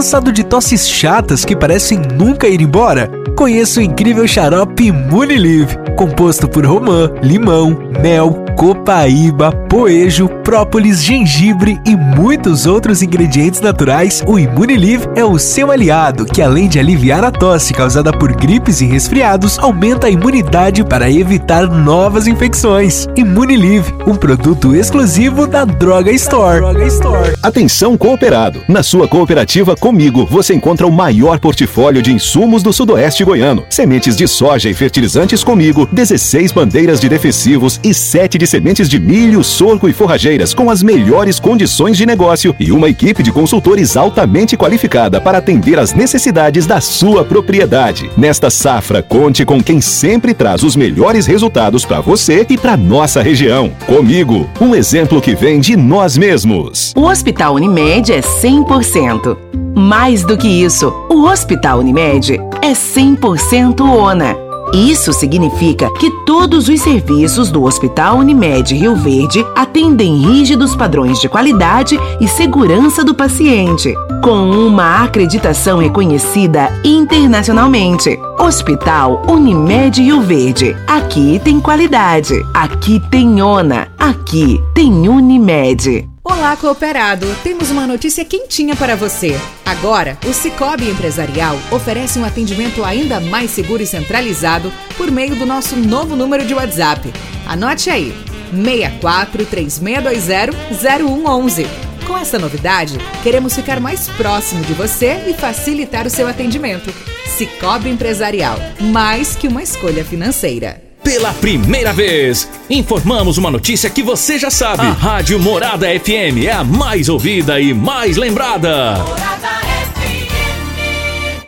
Cansado 0.00 0.32
de 0.32 0.42
tosses 0.42 0.88
chatas 0.88 1.44
que 1.44 1.54
parecem 1.54 1.98
nunca 1.98 2.48
ir 2.48 2.62
embora? 2.62 3.10
Conheça 3.36 3.80
o 3.80 3.82
incrível 3.82 4.26
xarope 4.26 4.90
Munilive, 4.90 5.76
composto 5.94 6.48
por 6.48 6.64
romã, 6.64 7.12
limão, 7.22 7.78
mel, 8.00 8.42
copaíba, 8.60 9.50
poejo, 9.70 10.28
própolis, 10.28 11.02
gengibre 11.02 11.80
e 11.86 11.96
muitos 11.96 12.66
outros 12.66 13.00
ingredientes 13.02 13.58
naturais, 13.58 14.22
o 14.26 14.38
Imunilive 14.38 15.08
é 15.16 15.24
o 15.24 15.38
seu 15.38 15.70
aliado, 15.70 16.26
que 16.26 16.42
além 16.42 16.68
de 16.68 16.78
aliviar 16.78 17.24
a 17.24 17.30
tosse 17.30 17.72
causada 17.72 18.12
por 18.12 18.32
gripes 18.36 18.82
e 18.82 18.84
resfriados, 18.84 19.58
aumenta 19.58 20.08
a 20.08 20.10
imunidade 20.10 20.84
para 20.84 21.10
evitar 21.10 21.70
novas 21.70 22.26
infecções. 22.26 23.08
Imunilive, 23.16 23.94
um 24.06 24.14
produto 24.14 24.76
exclusivo 24.76 25.46
da 25.46 25.64
Droga 25.64 26.12
Store. 26.12 26.60
Atenção 27.42 27.96
cooperado. 27.96 28.60
Na 28.68 28.82
sua 28.82 29.08
cooperativa 29.08 29.74
comigo, 29.74 30.26
você 30.26 30.52
encontra 30.52 30.86
o 30.86 30.92
maior 30.92 31.40
portfólio 31.40 32.02
de 32.02 32.12
insumos 32.12 32.62
do 32.62 32.74
Sudoeste 32.74 33.24
goiano. 33.24 33.64
Sementes 33.70 34.14
de 34.14 34.28
soja 34.28 34.68
e 34.68 34.74
fertilizantes 34.74 35.42
comigo, 35.42 35.88
16 35.90 36.52
bandeiras 36.52 37.00
de 37.00 37.08
defensivos 37.08 37.80
e 37.82 37.94
7 37.94 38.36
de 38.36 38.49
sementes 38.50 38.88
de 38.88 38.98
milho, 38.98 39.42
sorgo 39.42 39.88
e 39.88 39.92
forrageiras 39.92 40.52
com 40.52 40.68
as 40.68 40.82
melhores 40.82 41.38
condições 41.38 41.96
de 41.96 42.04
negócio 42.04 42.54
e 42.58 42.72
uma 42.72 42.88
equipe 42.88 43.22
de 43.22 43.32
consultores 43.32 43.96
altamente 43.96 44.56
qualificada 44.56 45.20
para 45.20 45.38
atender 45.38 45.78
às 45.78 45.94
necessidades 45.94 46.66
da 46.66 46.80
sua 46.80 47.24
propriedade. 47.24 48.10
Nesta 48.16 48.50
safra, 48.50 49.02
conte 49.02 49.44
com 49.44 49.62
quem 49.62 49.80
sempre 49.80 50.34
traz 50.34 50.62
os 50.62 50.76
melhores 50.76 51.26
resultados 51.26 51.84
para 51.84 52.00
você 52.00 52.44
e 52.50 52.58
para 52.58 52.76
nossa 52.76 53.22
região. 53.22 53.70
Comigo, 53.86 54.48
um 54.60 54.74
exemplo 54.74 55.20
que 55.20 55.34
vem 55.34 55.60
de 55.60 55.76
nós 55.76 56.18
mesmos. 56.18 56.92
O 56.96 57.06
Hospital 57.06 57.54
Unimed 57.54 58.12
é 58.12 58.20
100%. 58.20 59.36
Mais 59.76 60.24
do 60.24 60.36
que 60.36 60.48
isso, 60.48 60.92
o 61.08 61.22
Hospital 61.22 61.78
Unimed 61.78 62.40
é 62.60 62.72
100% 62.72 63.80
ONA. 63.80 64.49
Isso 64.72 65.12
significa 65.12 65.90
que 65.94 66.08
todos 66.24 66.68
os 66.68 66.80
serviços 66.80 67.50
do 67.50 67.64
Hospital 67.64 68.18
Unimed 68.18 68.72
Rio 68.72 68.94
Verde 68.94 69.44
atendem 69.56 70.16
rígidos 70.18 70.76
padrões 70.76 71.20
de 71.20 71.28
qualidade 71.28 71.98
e 72.20 72.28
segurança 72.28 73.02
do 73.02 73.12
paciente, 73.12 73.92
com 74.22 74.48
uma 74.48 75.02
acreditação 75.02 75.78
reconhecida 75.78 76.70
internacionalmente. 76.84 78.16
Hospital 78.38 79.22
Unimed 79.28 80.00
Rio 80.02 80.22
Verde. 80.22 80.76
Aqui 80.86 81.40
tem 81.42 81.58
qualidade. 81.58 82.34
Aqui 82.54 83.02
tem 83.10 83.42
ONA. 83.42 83.88
Aqui 83.98 84.62
tem 84.72 85.08
Unimed. 85.08 86.08
Olá, 86.30 86.56
cooperado! 86.56 87.26
Temos 87.42 87.70
uma 87.70 87.88
notícia 87.88 88.24
quentinha 88.24 88.76
para 88.76 88.94
você. 88.94 89.38
Agora, 89.66 90.16
o 90.24 90.32
Cicobi 90.32 90.88
Empresarial 90.88 91.58
oferece 91.72 92.20
um 92.20 92.24
atendimento 92.24 92.84
ainda 92.84 93.18
mais 93.18 93.50
seguro 93.50 93.82
e 93.82 93.86
centralizado 93.86 94.72
por 94.96 95.10
meio 95.10 95.34
do 95.34 95.44
nosso 95.44 95.74
novo 95.74 96.14
número 96.14 96.46
de 96.46 96.54
WhatsApp. 96.54 97.12
Anote 97.46 97.90
aí: 97.90 98.14
64 98.52 99.44
3620 99.44 100.56
0111. 100.80 101.66
Com 102.06 102.16
essa 102.16 102.38
novidade, 102.38 102.96
queremos 103.24 103.54
ficar 103.54 103.80
mais 103.80 104.08
próximo 104.10 104.62
de 104.64 104.72
você 104.72 105.24
e 105.26 105.34
facilitar 105.34 106.06
o 106.06 106.10
seu 106.10 106.28
atendimento. 106.28 106.94
Cicobi 107.26 107.90
Empresarial, 107.90 108.56
mais 108.80 109.34
que 109.34 109.48
uma 109.48 109.64
escolha 109.64 110.04
financeira. 110.04 110.89
Pela 111.02 111.32
primeira 111.32 111.92
vez, 111.92 112.48
informamos 112.68 113.38
uma 113.38 113.50
notícia 113.50 113.88
que 113.88 114.02
você 114.02 114.38
já 114.38 114.50
sabe. 114.50 114.82
A 114.82 114.90
Rádio 114.90 115.40
Morada 115.40 115.86
FM 115.88 116.44
é 116.46 116.52
a 116.52 116.62
mais 116.62 117.08
ouvida 117.08 117.58
e 117.58 117.72
mais 117.72 118.16
lembrada. 118.16 118.98
Morada 118.98 119.69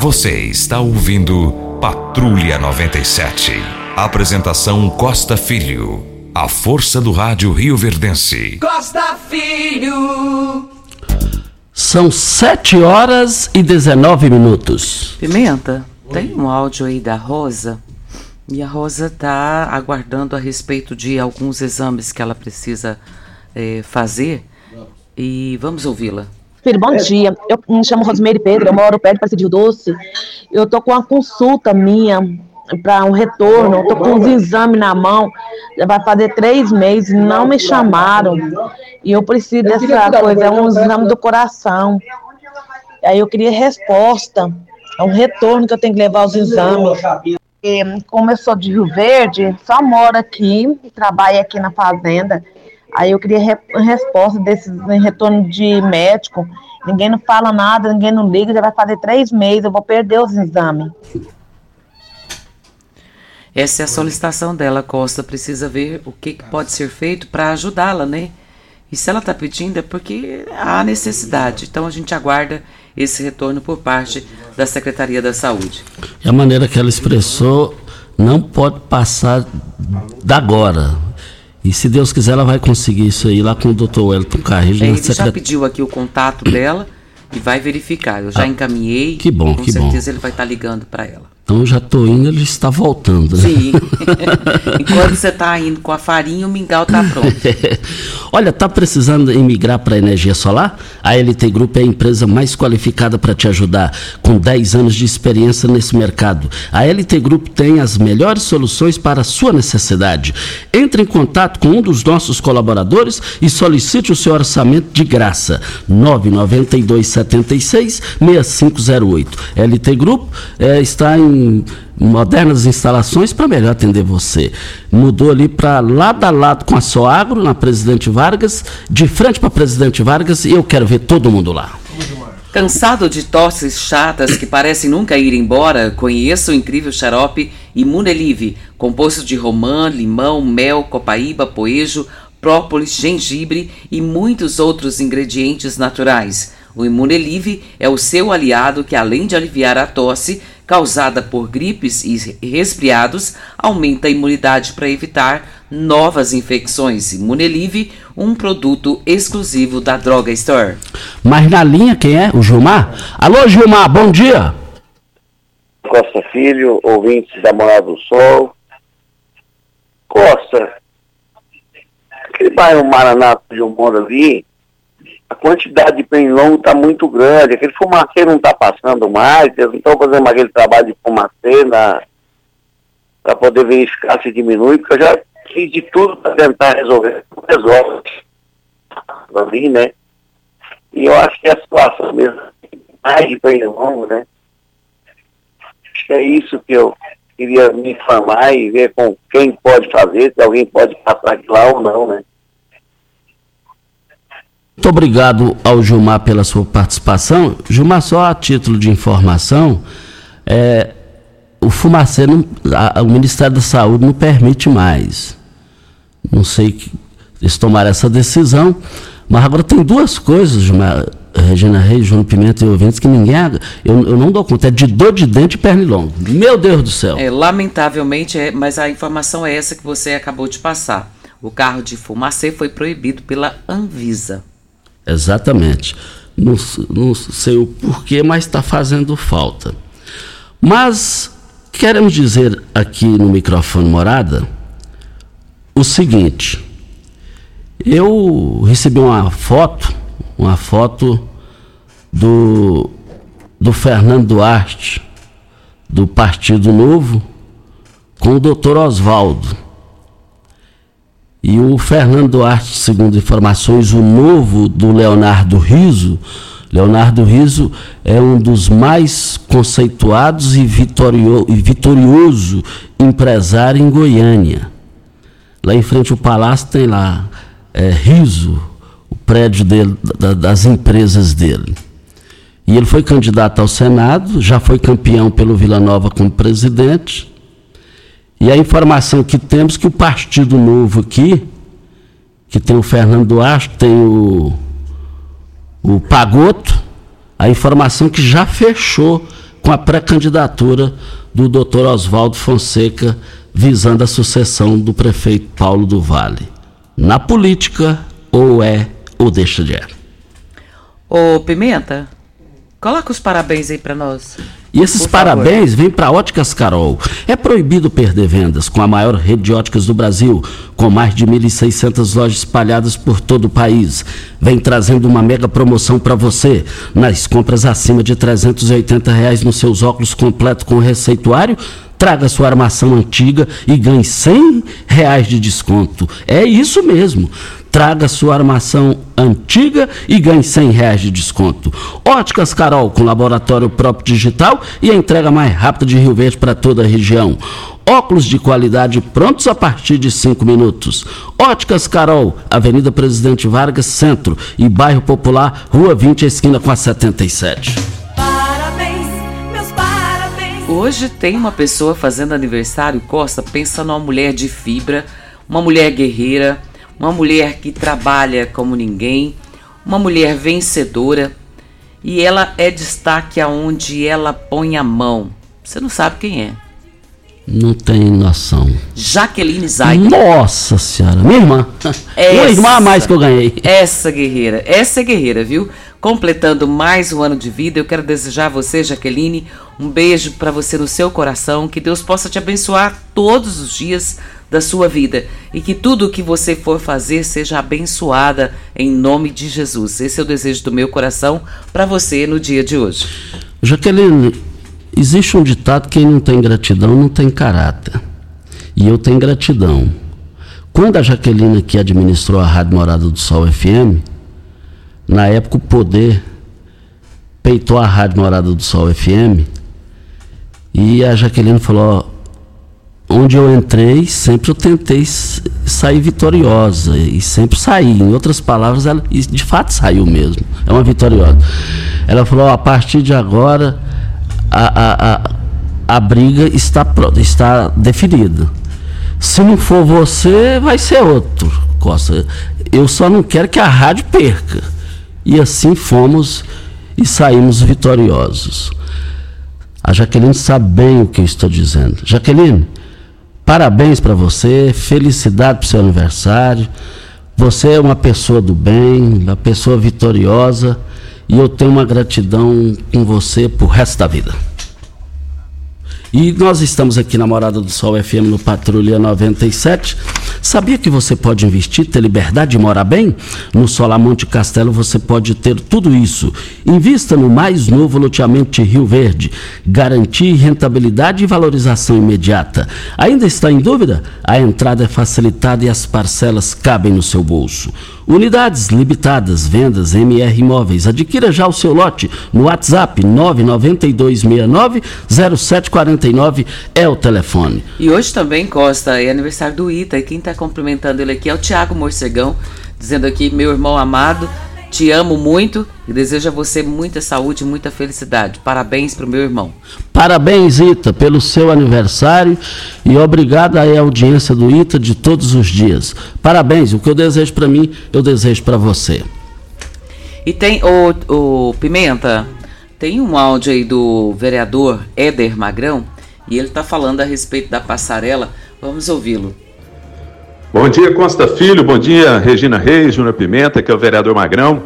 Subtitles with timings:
[0.00, 3.52] Você está ouvindo Patrulha 97.
[3.94, 6.02] Apresentação Costa Filho.
[6.34, 8.56] A força do rádio Rio Verdense.
[8.62, 10.70] Costa Filho.
[11.70, 15.16] São 7 horas e 19 minutos.
[15.20, 17.78] Pimenta, tem um áudio aí da Rosa.
[18.48, 22.98] E a Rosa está aguardando a respeito de alguns exames que ela precisa
[23.54, 24.46] eh, fazer.
[25.14, 26.26] E vamos ouvi-la.
[26.62, 27.34] Filho, bom dia.
[27.48, 29.94] Eu me chamo Rosemary Pedro, eu moro perto de Presidio Doce.
[30.52, 32.20] Eu tô com uma consulta minha
[32.82, 35.30] para um retorno, eu tô com uns exames na mão.
[35.78, 38.36] Já vai fazer três meses, não me chamaram.
[39.02, 41.98] E eu preciso dessa coisa, é um exame do coração.
[43.02, 44.52] Aí eu queria resposta.
[44.98, 47.00] É um retorno que eu tenho que levar os exames.
[47.62, 52.44] E, como eu sou de Rio Verde, só moro aqui, trabalho aqui na fazenda.
[52.96, 54.70] Aí eu queria re resposta desse
[55.02, 56.46] retorno de médico.
[56.86, 60.20] Ninguém não fala nada, ninguém não liga, já vai fazer três meses, eu vou perder
[60.20, 60.90] os exames.
[63.54, 65.22] Essa é a solicitação dela, Costa.
[65.22, 68.30] Precisa ver o que, que pode ser feito para ajudá-la, né?
[68.90, 71.66] E se ela está pedindo é porque há necessidade.
[71.70, 72.62] Então a gente aguarda
[72.96, 74.26] esse retorno por parte
[74.56, 75.84] da Secretaria da Saúde.
[76.24, 77.74] E a maneira que ela expressou
[78.18, 79.44] não pode passar
[80.24, 81.09] da agora.
[81.64, 84.00] E se Deus quiser, ela vai conseguir isso aí lá com o Dr.
[84.00, 84.84] Wellington Carreiro.
[84.84, 85.26] É, ele secret...
[85.26, 86.86] já pediu aqui o contato dela
[87.32, 88.22] e vai verificar.
[88.22, 89.16] Eu já Ah, encaminhei.
[89.16, 89.82] que bom, com que bom.
[89.82, 91.30] certeza ele vai estar ligando para ela.
[91.42, 93.36] Então já estou indo, ele está voltando.
[93.36, 93.42] Né?
[93.42, 93.72] Sim.
[94.78, 97.34] Enquanto você está indo com a farinha, o mingau está pronto.
[98.32, 100.78] Olha, tá precisando emigrar para energia solar?
[101.02, 105.04] A LT Group é a empresa mais qualificada para te ajudar, com 10 anos de
[105.04, 106.48] experiência nesse mercado.
[106.70, 110.32] A LT Group tem as melhores soluções para a sua necessidade.
[110.72, 115.60] Entre em contato com um dos nossos colaboradores e solicite o seu orçamento de graça.
[115.88, 119.38] 992 76 6508.
[119.56, 121.64] LT Group eh, está em
[121.98, 124.52] modernas instalações para melhor atender você.
[124.90, 129.50] Mudou ali para lado a lado com a Soagro, na Presidente Vargas, de frente para
[129.50, 131.78] Presidente Vargas, e eu quero ver todo mundo lá.
[132.52, 139.24] Cansado de tosses chatas que parecem nunca ir embora, conheça o incrível xarope Imunelive, composto
[139.24, 142.06] de romã, limão, mel, copaíba, poejo,
[142.40, 146.52] própolis, gengibre e muitos outros ingredientes naturais.
[146.74, 152.04] O Imunelive é o seu aliado que, além de aliviar a tosse causada por gripes
[152.04, 157.12] e resfriados, aumenta a imunidade para evitar novas infecções.
[157.12, 160.76] Imunelive, um produto exclusivo da Droga Store.
[161.24, 162.30] Mas na linha, quem é?
[162.32, 162.94] O Gilmar?
[163.18, 164.54] Alô, Gilmar, bom dia.
[165.82, 168.54] Costa Filho, ouvintes da Morada do Sol.
[170.06, 170.74] Costa,
[172.28, 174.44] aquele bairro Maranato de Humor ali,
[175.40, 179.98] quantidade de pernilongo está muito grande, aquele fumaceiro não está passando mais, eles não estão
[179.98, 181.70] fazendo aquele trabalho de fumaceiro
[183.22, 185.18] para poder verificar se diminui, porque eu já
[185.52, 188.02] fiz de tudo para tentar resolver, não resolve
[189.34, 189.92] ali, né?
[190.92, 192.40] E eu acho que é a situação mesmo,
[193.02, 194.26] mais de pernilongo, né?
[195.92, 196.96] Acho que é isso que eu
[197.36, 201.72] queria me informar e ver com quem pode fazer, se alguém pode passar aqui lá
[201.72, 202.24] ou não, né?
[204.82, 207.54] Muito obrigado ao Gilmar pela sua participação.
[207.68, 209.82] Gilmar, só a título de informação,
[210.46, 210.94] é,
[211.60, 215.36] o fumaceiro, não- a- o Ministério da Saúde não permite mais.
[216.32, 216.90] Não sei que
[217.58, 218.74] tomaram essa decisão,
[219.28, 223.34] mas agora tem duas coisas, Gilmar, Regina Reis, João Pimenta e ouvintes, que ninguém.
[223.84, 226.10] Eu, eu não dou conta, é de dor de dente e pernilongo.
[226.26, 227.18] Meu Deus do céu.
[227.18, 231.14] É, lamentavelmente, é, mas a informação é essa que você acabou de passar.
[231.42, 234.42] O carro de fumacê foi proibido pela Anvisa.
[235.10, 235.96] Exatamente.
[236.36, 236.54] Não,
[236.88, 239.74] não sei o porquê, mas está fazendo falta.
[240.60, 241.30] Mas
[241.72, 244.48] queremos dizer aqui no microfone morada
[245.74, 246.64] o seguinte.
[247.84, 249.94] Eu recebi uma foto,
[250.36, 251.28] uma foto
[252.12, 252.90] do,
[253.58, 255.02] do Fernando Duarte,
[255.88, 257.22] do Partido Novo,
[258.18, 259.56] com o doutor Oswaldo.
[261.42, 266.18] E o Fernando Duarte, segundo informações, o novo do Leonardo Riso.
[266.72, 267.72] Leonardo Riso
[268.04, 272.62] é um dos mais conceituados e, vitorio, e vitorioso
[272.98, 274.68] empresário em Goiânia.
[275.64, 277.28] Lá em frente ao palácio tem lá
[277.72, 278.60] é, Riso,
[279.08, 281.74] o prédio dele, da- das empresas dele.
[282.66, 287.29] E ele foi candidato ao Senado, já foi campeão pelo Vila Nova como presidente.
[288.40, 291.46] E a informação que temos que o Partido Novo aqui,
[292.48, 294.58] que tem o Fernando Duarte, tem o,
[295.82, 296.82] o Pagoto,
[297.38, 299.26] a informação que já fechou
[299.62, 300.94] com a pré-candidatura
[301.34, 301.86] do Dr.
[301.86, 303.16] Oswaldo Fonseca
[303.52, 306.48] visando a sucessão do prefeito Paulo do Vale.
[306.96, 308.00] Na política,
[308.32, 309.86] ou é ou deixa de é.
[311.08, 312.08] Ô, Pimenta,
[312.80, 314.38] coloca os parabéns aí para nós.
[314.72, 316.98] E esses parabéns vêm para Óticas Carol.
[317.26, 320.42] É proibido perder vendas com a maior rede de óticas do Brasil,
[320.76, 324.04] com mais de 1.600 lojas espalhadas por todo o país.
[324.40, 326.64] Vem trazendo uma mega promoção para você.
[326.94, 331.56] Nas compras acima de 380 reais nos seus óculos completo com receituário,
[332.00, 336.08] traga sua armação antiga e ganhe 100 reais de desconto.
[336.26, 337.30] É isso mesmo
[337.70, 341.72] traga sua armação antiga e ganhe 100 reais de desconto.
[342.04, 346.54] Óticas Carol, com laboratório próprio digital e a entrega mais rápida de Rio Verde para
[346.54, 347.38] toda a região.
[347.88, 351.04] Óculos de qualidade prontos a partir de 5 minutos.
[351.38, 357.89] Óticas Carol, Avenida Presidente Vargas, Centro e Bairro Popular, Rua 20, esquina com a 77.
[360.70, 365.04] Hoje tem uma pessoa fazendo aniversário, Costa, pensa numa mulher de fibra,
[365.48, 366.62] uma mulher guerreira,
[366.96, 369.34] uma mulher que trabalha como ninguém,
[369.84, 371.32] uma mulher vencedora
[372.04, 375.30] e ela é destaque aonde ela põe a mão.
[375.64, 376.52] Você não sabe quem é?
[377.48, 378.70] Não tem noção.
[378.94, 380.08] Jaqueline Zaida.
[380.08, 381.66] Nossa senhora, minha irmã.
[382.14, 383.54] Essa, Uma irmã a mais que eu ganhei.
[383.64, 385.68] Essa guerreira, essa é guerreira, viu?
[386.00, 389.46] Completando mais um ano de vida, eu quero desejar a você, Jaqueline,
[389.78, 394.18] um beijo para você no seu coração, que Deus possa te abençoar todos os dias
[394.50, 399.28] da sua vida e que tudo o que você for fazer seja abençoada em nome
[399.28, 400.00] de Jesus.
[400.00, 403.06] Esse é o desejo do meu coração para você no dia de hoje.
[403.62, 404.34] Jaqueline,
[404.96, 408.00] existe um ditado: quem não tem gratidão não tem caráter.
[408.74, 409.92] E eu tenho gratidão.
[410.72, 414.00] Quando a Jaqueline que administrou a Rádio Morada do Sol FM,
[415.10, 416.22] na época o poder
[417.42, 419.44] peitou a Rádio Morada do Sol FM
[420.72, 422.14] e a Jaqueline falou:
[423.08, 428.00] onde eu entrei, sempre eu tentei sair vitoriosa e sempre saí.
[428.00, 430.44] Em outras palavras, ela de fato saiu mesmo.
[430.64, 431.38] É uma vitoriosa.
[432.06, 433.80] Ela falou: a partir de agora
[434.48, 438.48] a, a, a, a briga está, está definida.
[439.18, 442.24] Se não for você, vai ser outro, Costa.
[442.70, 444.62] Eu só não quero que a rádio perca.
[445.24, 446.44] E assim fomos
[446.96, 448.70] e saímos vitoriosos.
[449.82, 451.98] A Jaqueline sabe bem o que eu estou dizendo.
[452.04, 452.66] Jaqueline,
[453.50, 456.68] Parabéns para você, felicidade para o seu aniversário.
[457.36, 460.78] Você é uma pessoa do bem, uma pessoa vitoriosa
[461.28, 464.32] e eu tenho uma gratidão com você pro resto da vida.
[466.12, 469.96] E nós estamos aqui na Morada do Sol FM no Patrulha 97.
[470.42, 473.14] Sabia que você pode investir, ter liberdade de morar bem?
[473.54, 476.32] No Solar Monte Castelo você pode ter tudo isso.
[476.66, 479.30] Invista no mais novo loteamento de Rio Verde.
[479.64, 482.66] Garantir rentabilidade e valorização imediata.
[482.98, 484.02] Ainda está em dúvida?
[484.24, 487.72] A entrada é facilitada e as parcelas cabem no seu bolso.
[488.06, 490.86] Unidades limitadas, vendas MR Imóveis.
[490.86, 497.64] Adquira já o seu lote no WhatsApp 99269 0749 é o telefone.
[497.78, 499.98] E hoje também, Costa, é aniversário do Ita.
[499.98, 502.36] E quem está cumprimentando ele aqui é o Tiago Morcegão,
[502.78, 504.28] dizendo aqui, meu irmão amado,
[504.70, 508.40] te amo muito e desejo a você muita saúde e muita felicidade.
[508.44, 509.52] Parabéns para o meu irmão.
[509.92, 512.38] Parabéns, Ita, pelo seu aniversário
[512.84, 515.94] e obrigado à audiência do Ita de todos os dias.
[516.22, 519.02] Parabéns, o que eu desejo para mim, eu desejo para você.
[520.24, 522.26] E tem o, o Pimenta,
[522.78, 525.84] tem um áudio aí do vereador Éder Magrão
[526.30, 528.32] e ele está falando a respeito da passarela.
[528.62, 529.34] Vamos ouvi-lo.
[530.52, 531.62] Bom dia, Costa Filho.
[531.62, 534.60] Bom dia, Regina Reis, Júnior Pimenta, que é o vereador Magrão.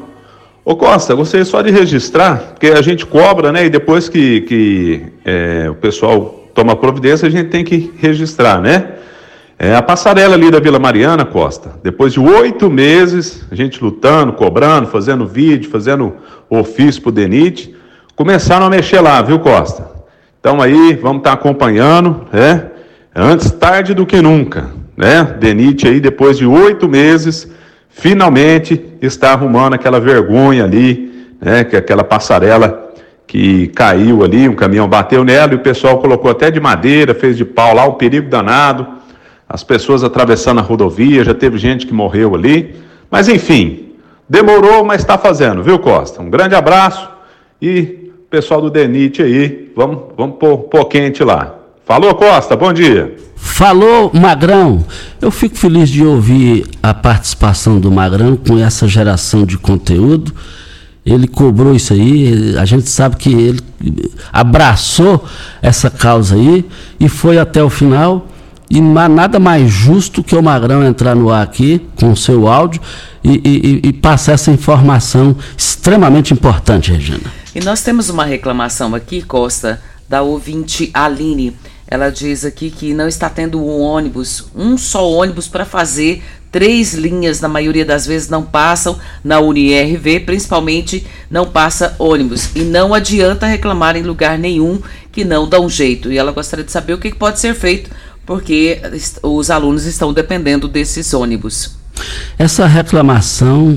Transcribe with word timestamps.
Ô 0.65 0.75
Costa, 0.75 1.15
gostaria 1.15 1.45
só 1.45 1.61
de 1.61 1.71
registrar, 1.71 2.39
porque 2.53 2.69
a 2.69 2.81
gente 2.81 3.05
cobra, 3.05 3.53
né? 3.53 3.67
E 3.67 3.69
depois 3.69 4.09
que, 4.09 4.41
que 4.41 5.03
é, 5.27 5.69
o 5.69 5.75
pessoal 5.75 6.49
toma 6.55 6.75
providência, 6.75 7.29
a 7.29 7.31
gente 7.31 7.51
tem 7.51 7.63
que 7.63 7.93
registrar, 7.99 8.63
né? 8.63 8.93
É, 9.59 9.77
a 9.77 9.83
passarela 9.83 10.35
ali 10.35 10.51
da 10.51 10.59
Vila 10.59 10.79
Mariana, 10.79 11.23
Costa, 11.27 11.79
depois 11.83 12.15
de 12.15 12.21
oito 12.21 12.71
meses, 12.71 13.45
a 13.51 13.55
gente 13.55 13.85
lutando, 13.85 14.33
cobrando, 14.33 14.89
fazendo 14.89 15.27
vídeo, 15.27 15.71
fazendo 15.71 16.15
ofício 16.49 17.03
pro 17.03 17.13
DENIT, 17.13 17.77
começaram 18.17 18.65
a 18.65 18.71
mexer 18.71 19.03
lá, 19.03 19.21
viu, 19.21 19.39
Costa? 19.39 19.91
Então 20.41 20.63
aí, 20.63 20.95
vamos 20.95 21.19
estar 21.19 21.33
tá 21.33 21.35
acompanhando, 21.35 22.27
né? 22.33 22.71
Antes 23.15 23.51
tarde 23.51 23.93
do 23.93 24.07
que 24.07 24.23
nunca 24.23 24.83
né? 24.97 25.37
Denite 25.39 25.87
aí, 25.87 26.01
depois 26.01 26.39
de 26.39 26.47
oito 26.47 26.89
meses, 26.89 27.51
finalmente 27.89 28.85
está 29.01 29.33
arrumando 29.33 29.75
aquela 29.75 30.01
vergonha 30.01 30.65
ali, 30.65 31.29
né? 31.41 31.65
Que 31.65 31.77
é 31.77 31.79
aquela 31.79 32.05
passarela 32.05 32.93
que 33.27 33.69
caiu 33.69 34.23
ali, 34.23 34.49
um 34.49 34.55
caminhão 34.55 34.89
bateu 34.89 35.25
nela 35.25 35.53
e 35.53 35.57
o 35.57 35.61
pessoal 35.61 35.99
colocou 35.99 36.31
até 36.31 36.51
de 36.51 36.61
madeira, 36.61 37.15
fez 37.15 37.37
de 37.37 37.45
pau 37.45 37.75
lá, 37.75 37.85
o 37.85 37.95
perigo 37.95 38.29
danado, 38.29 38.87
as 39.49 39.65
pessoas 39.65 40.05
atravessando 40.05 40.61
a 40.61 40.63
rodovia, 40.63 41.25
já 41.25 41.35
teve 41.35 41.59
gente 41.59 41.87
que 41.87 41.95
morreu 41.95 42.35
ali, 42.35 42.77
mas 43.11 43.29
enfim, 43.29 43.95
demorou, 44.29 44.85
mas 44.85 45.01
está 45.01 45.19
fazendo, 45.19 45.63
viu 45.63 45.79
Costa? 45.79 46.23
Um 46.23 46.31
grande 46.31 46.55
abraço 46.55 47.11
e 47.61 48.05
pessoal 48.35 48.61
do 48.61 48.69
Denite 48.69 49.23
aí, 49.23 49.73
vamos, 49.77 50.07
vamos 50.17 50.39
pôr, 50.39 50.59
pôr 50.65 50.85
quente 50.87 51.23
lá. 51.23 51.55
Falou 51.85 52.15
Costa, 52.15 52.57
bom 52.57 52.73
dia. 52.73 53.17
Falou 53.37 54.11
Magrão. 54.15 54.85
Eu 55.21 55.31
fico 55.31 55.57
feliz 55.57 55.89
de 55.89 56.05
ouvir 56.05 56.67
a 56.83 56.95
participação 56.95 57.79
do 57.79 57.91
Magrão 57.91 58.37
com 58.37 58.59
essa 58.59 58.89
geração 58.89 59.45
de 59.45 59.59
conteúdo 59.59 60.35
ele 61.05 61.29
cobrou 61.29 61.75
isso 61.75 61.93
aí, 61.93 62.57
a 62.57 62.65
gente 62.65 62.89
sabe 62.89 63.17
que 63.17 63.31
ele 63.31 63.61
abraçou 64.33 65.23
essa 65.61 65.91
causa 65.91 66.35
aí 66.35 66.65
e 66.99 67.09
foi 67.09 67.39
até 67.39 67.63
o 67.63 67.69
final. 67.69 68.29
E 68.71 68.81
nada 68.81 69.39
mais 69.39 69.71
justo 69.71 70.25
que 70.25 70.35
o 70.35 70.43
Magrão 70.43 70.83
entrar 70.83 71.15
no 71.15 71.31
ar 71.31 71.43
aqui 71.43 71.87
com 71.97 72.13
o 72.13 72.17
seu 72.17 72.49
áudio 72.49 72.81
e, 73.23 73.81
e, 73.85 73.89
e 73.89 73.93
passar 73.93 74.33
essa 74.33 74.51
informação 74.51 75.37
extremamente 75.57 76.33
importante, 76.33 76.91
Regina. 76.91 77.31
E 77.55 77.61
nós 77.61 77.83
temos 77.83 78.09
uma 78.09 78.25
reclamação 78.25 78.95
aqui, 78.95 79.21
Costa, 79.21 79.81
da 80.09 80.23
ouvinte 80.23 80.91
Aline. 80.95 81.55
Ela 81.87 82.11
diz 82.11 82.45
aqui 82.45 82.71
que 82.71 82.95
não 82.95 83.07
está 83.07 83.29
tendo 83.29 83.61
um 83.61 83.81
ônibus, 83.81 84.47
um 84.55 84.77
só 84.79 85.09
ônibus 85.09 85.49
para 85.49 85.65
fazer 85.65 86.23
três 86.51 86.95
linhas, 86.95 87.41
na 87.41 87.49
maioria 87.49 87.85
das 87.85 88.07
vezes 88.07 88.29
não 88.29 88.45
passam 88.45 88.97
na 89.25 89.41
UniRV, 89.41 90.21
principalmente 90.21 91.05
não 91.29 91.47
passa 91.47 91.97
ônibus. 91.99 92.51
E 92.55 92.61
não 92.61 92.95
adianta 92.95 93.45
reclamar 93.45 93.97
em 93.97 94.03
lugar 94.03 94.39
nenhum 94.39 94.81
que 95.11 95.25
não 95.25 95.49
dá 95.49 95.61
um 95.61 95.69
jeito. 95.69 96.13
E 96.13 96.17
ela 96.17 96.31
gostaria 96.31 96.65
de 96.65 96.71
saber 96.71 96.95
o 96.95 96.99
que 96.99 97.13
pode 97.13 97.41
ser 97.41 97.55
feito, 97.55 97.91
porque 98.25 98.81
os 99.21 99.51
alunos 99.51 99.85
estão 99.85 100.13
dependendo 100.13 100.69
desses 100.69 101.13
ônibus. 101.13 101.77
Essa 102.39 102.67
reclamação, 102.67 103.77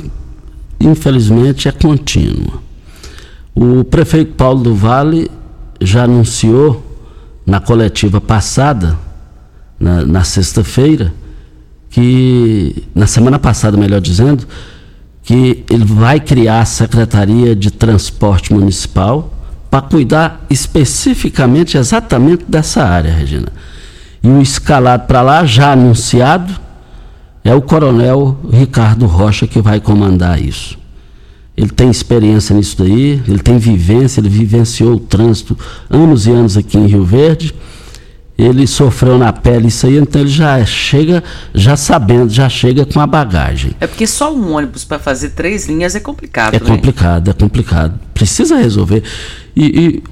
infelizmente, 0.80 1.67
é 1.67 1.72
contínua. 1.72 2.62
O 3.56 3.84
prefeito 3.84 4.34
Paulo 4.34 4.62
do 4.62 4.76
Vale 4.76 5.32
já 5.82 6.04
anunciou 6.04 6.87
na 7.47 7.62
coletiva 7.62 8.19
passada, 8.19 8.97
na, 9.79 10.05
na 10.05 10.23
sexta-feira, 10.25 11.13
que, 11.89 12.83
na 12.93 13.07
semana 13.07 13.39
passada, 13.39 13.77
melhor 13.77 14.01
dizendo, 14.01 14.45
que 15.23 15.63
ele 15.69 15.86
vai 15.86 16.19
criar 16.19 16.60
a 16.60 16.65
Secretaria 16.65 17.55
de 17.55 17.71
Transporte 17.71 18.53
Municipal 18.53 19.33
para 19.71 19.81
cuidar 19.81 20.45
especificamente, 20.49 21.77
exatamente 21.77 22.43
dessa 22.47 22.83
área, 22.83 23.13
Regina. 23.13 23.47
E 24.21 24.27
o 24.27 24.41
escalado 24.41 25.07
para 25.07 25.21
lá, 25.21 25.45
já 25.45 25.71
anunciado, 25.71 26.53
é 27.45 27.53
o 27.55 27.62
Coronel 27.62 28.38
Ricardo 28.51 29.05
Rocha 29.05 29.47
que 29.47 29.62
vai 29.62 29.79
comandar 29.79 30.41
isso. 30.41 30.77
Ele 31.58 31.70
tem 31.70 31.89
experiência 31.89 32.56
nisso 32.56 32.78
daí, 32.78 33.22
ele 33.28 33.39
tem 33.39 33.58
vivência, 33.58 34.22
ele 34.22 34.30
vivenciou 34.30 34.93
o 34.93 35.00
trânsito 35.00 35.58
anos 35.89 36.28
e 36.28 36.32
anos 36.32 36.56
aqui 36.56 36.78
em 36.78 36.86
Rio 36.86 37.04
Verde 37.04 37.54
ele 38.38 38.67
sofreu 38.67 39.17
na 39.17 39.34
pele 39.34 39.67
isso 39.67 39.88
aí, 39.88 39.98
então 39.98 40.22
ele 40.22 40.30
já 40.30 40.63
chega 40.63 41.24
já 41.54 41.76
sabendo, 41.76 42.30
já 42.30 42.48
chega 42.48 42.86
com 42.86 43.00
a 43.00 43.08
bagagem. 43.08 43.72
É 43.80 43.88
porque 43.88 44.06
só 44.06 44.34
um 44.34 44.54
ônibus 44.54 44.86
para 44.86 45.00
fazer 45.00 45.32
três 45.32 45.67
linhas 45.67 45.96
é 45.96 46.00
complicado. 46.00 46.54
É 46.54 46.60
né? 46.60 46.65
complicado, 46.65 47.32
é 47.32 47.34
complicado. 47.34 48.00
Precisa 48.13 48.56
resolver. 48.58 49.02
E, 49.56 49.65
e 49.65 50.04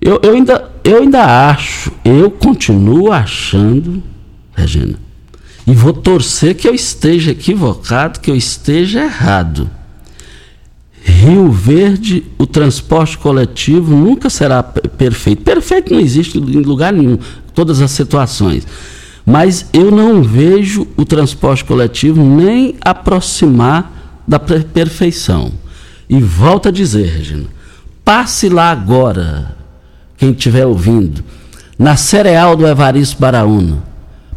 eu, 0.00 0.20
eu, 0.22 0.32
ainda, 0.32 0.70
eu 0.84 0.98
ainda 0.98 1.50
acho, 1.50 1.90
eu 2.04 2.30
continuo 2.30 3.10
achando, 3.10 4.00
Regina, 4.54 4.94
e 5.66 5.74
vou 5.74 5.92
torcer 5.92 6.54
que 6.54 6.68
eu 6.68 6.74
esteja 6.74 7.32
equivocado, 7.32 8.20
que 8.20 8.30
eu 8.30 8.36
esteja 8.36 9.02
errado. 9.02 9.68
Rio 11.04 11.50
Verde, 11.50 12.24
o 12.38 12.46
transporte 12.46 13.18
coletivo 13.18 13.94
nunca 13.94 14.30
será 14.30 14.62
perfeito. 14.62 15.42
Perfeito 15.42 15.92
não 15.92 16.00
existe 16.00 16.38
em 16.38 16.62
lugar 16.62 16.92
nenhum 16.92 17.18
todas 17.54 17.80
as 17.80 17.90
situações. 17.90 18.66
Mas 19.24 19.66
eu 19.72 19.90
não 19.90 20.22
vejo 20.22 20.86
o 20.96 21.04
transporte 21.04 21.64
coletivo 21.64 22.22
nem 22.22 22.76
aproximar 22.80 24.20
da 24.26 24.38
perfeição. 24.38 25.52
E 26.08 26.20
volto 26.20 26.68
a 26.68 26.72
dizer, 26.72 27.06
Regina, 27.06 27.46
passe 28.04 28.48
lá 28.48 28.70
agora, 28.70 29.56
quem 30.16 30.30
estiver 30.30 30.66
ouvindo, 30.66 31.24
na 31.78 31.96
cereal 31.96 32.54
do 32.56 32.66
Evaristo 32.66 33.20
Baraúna. 33.20 33.82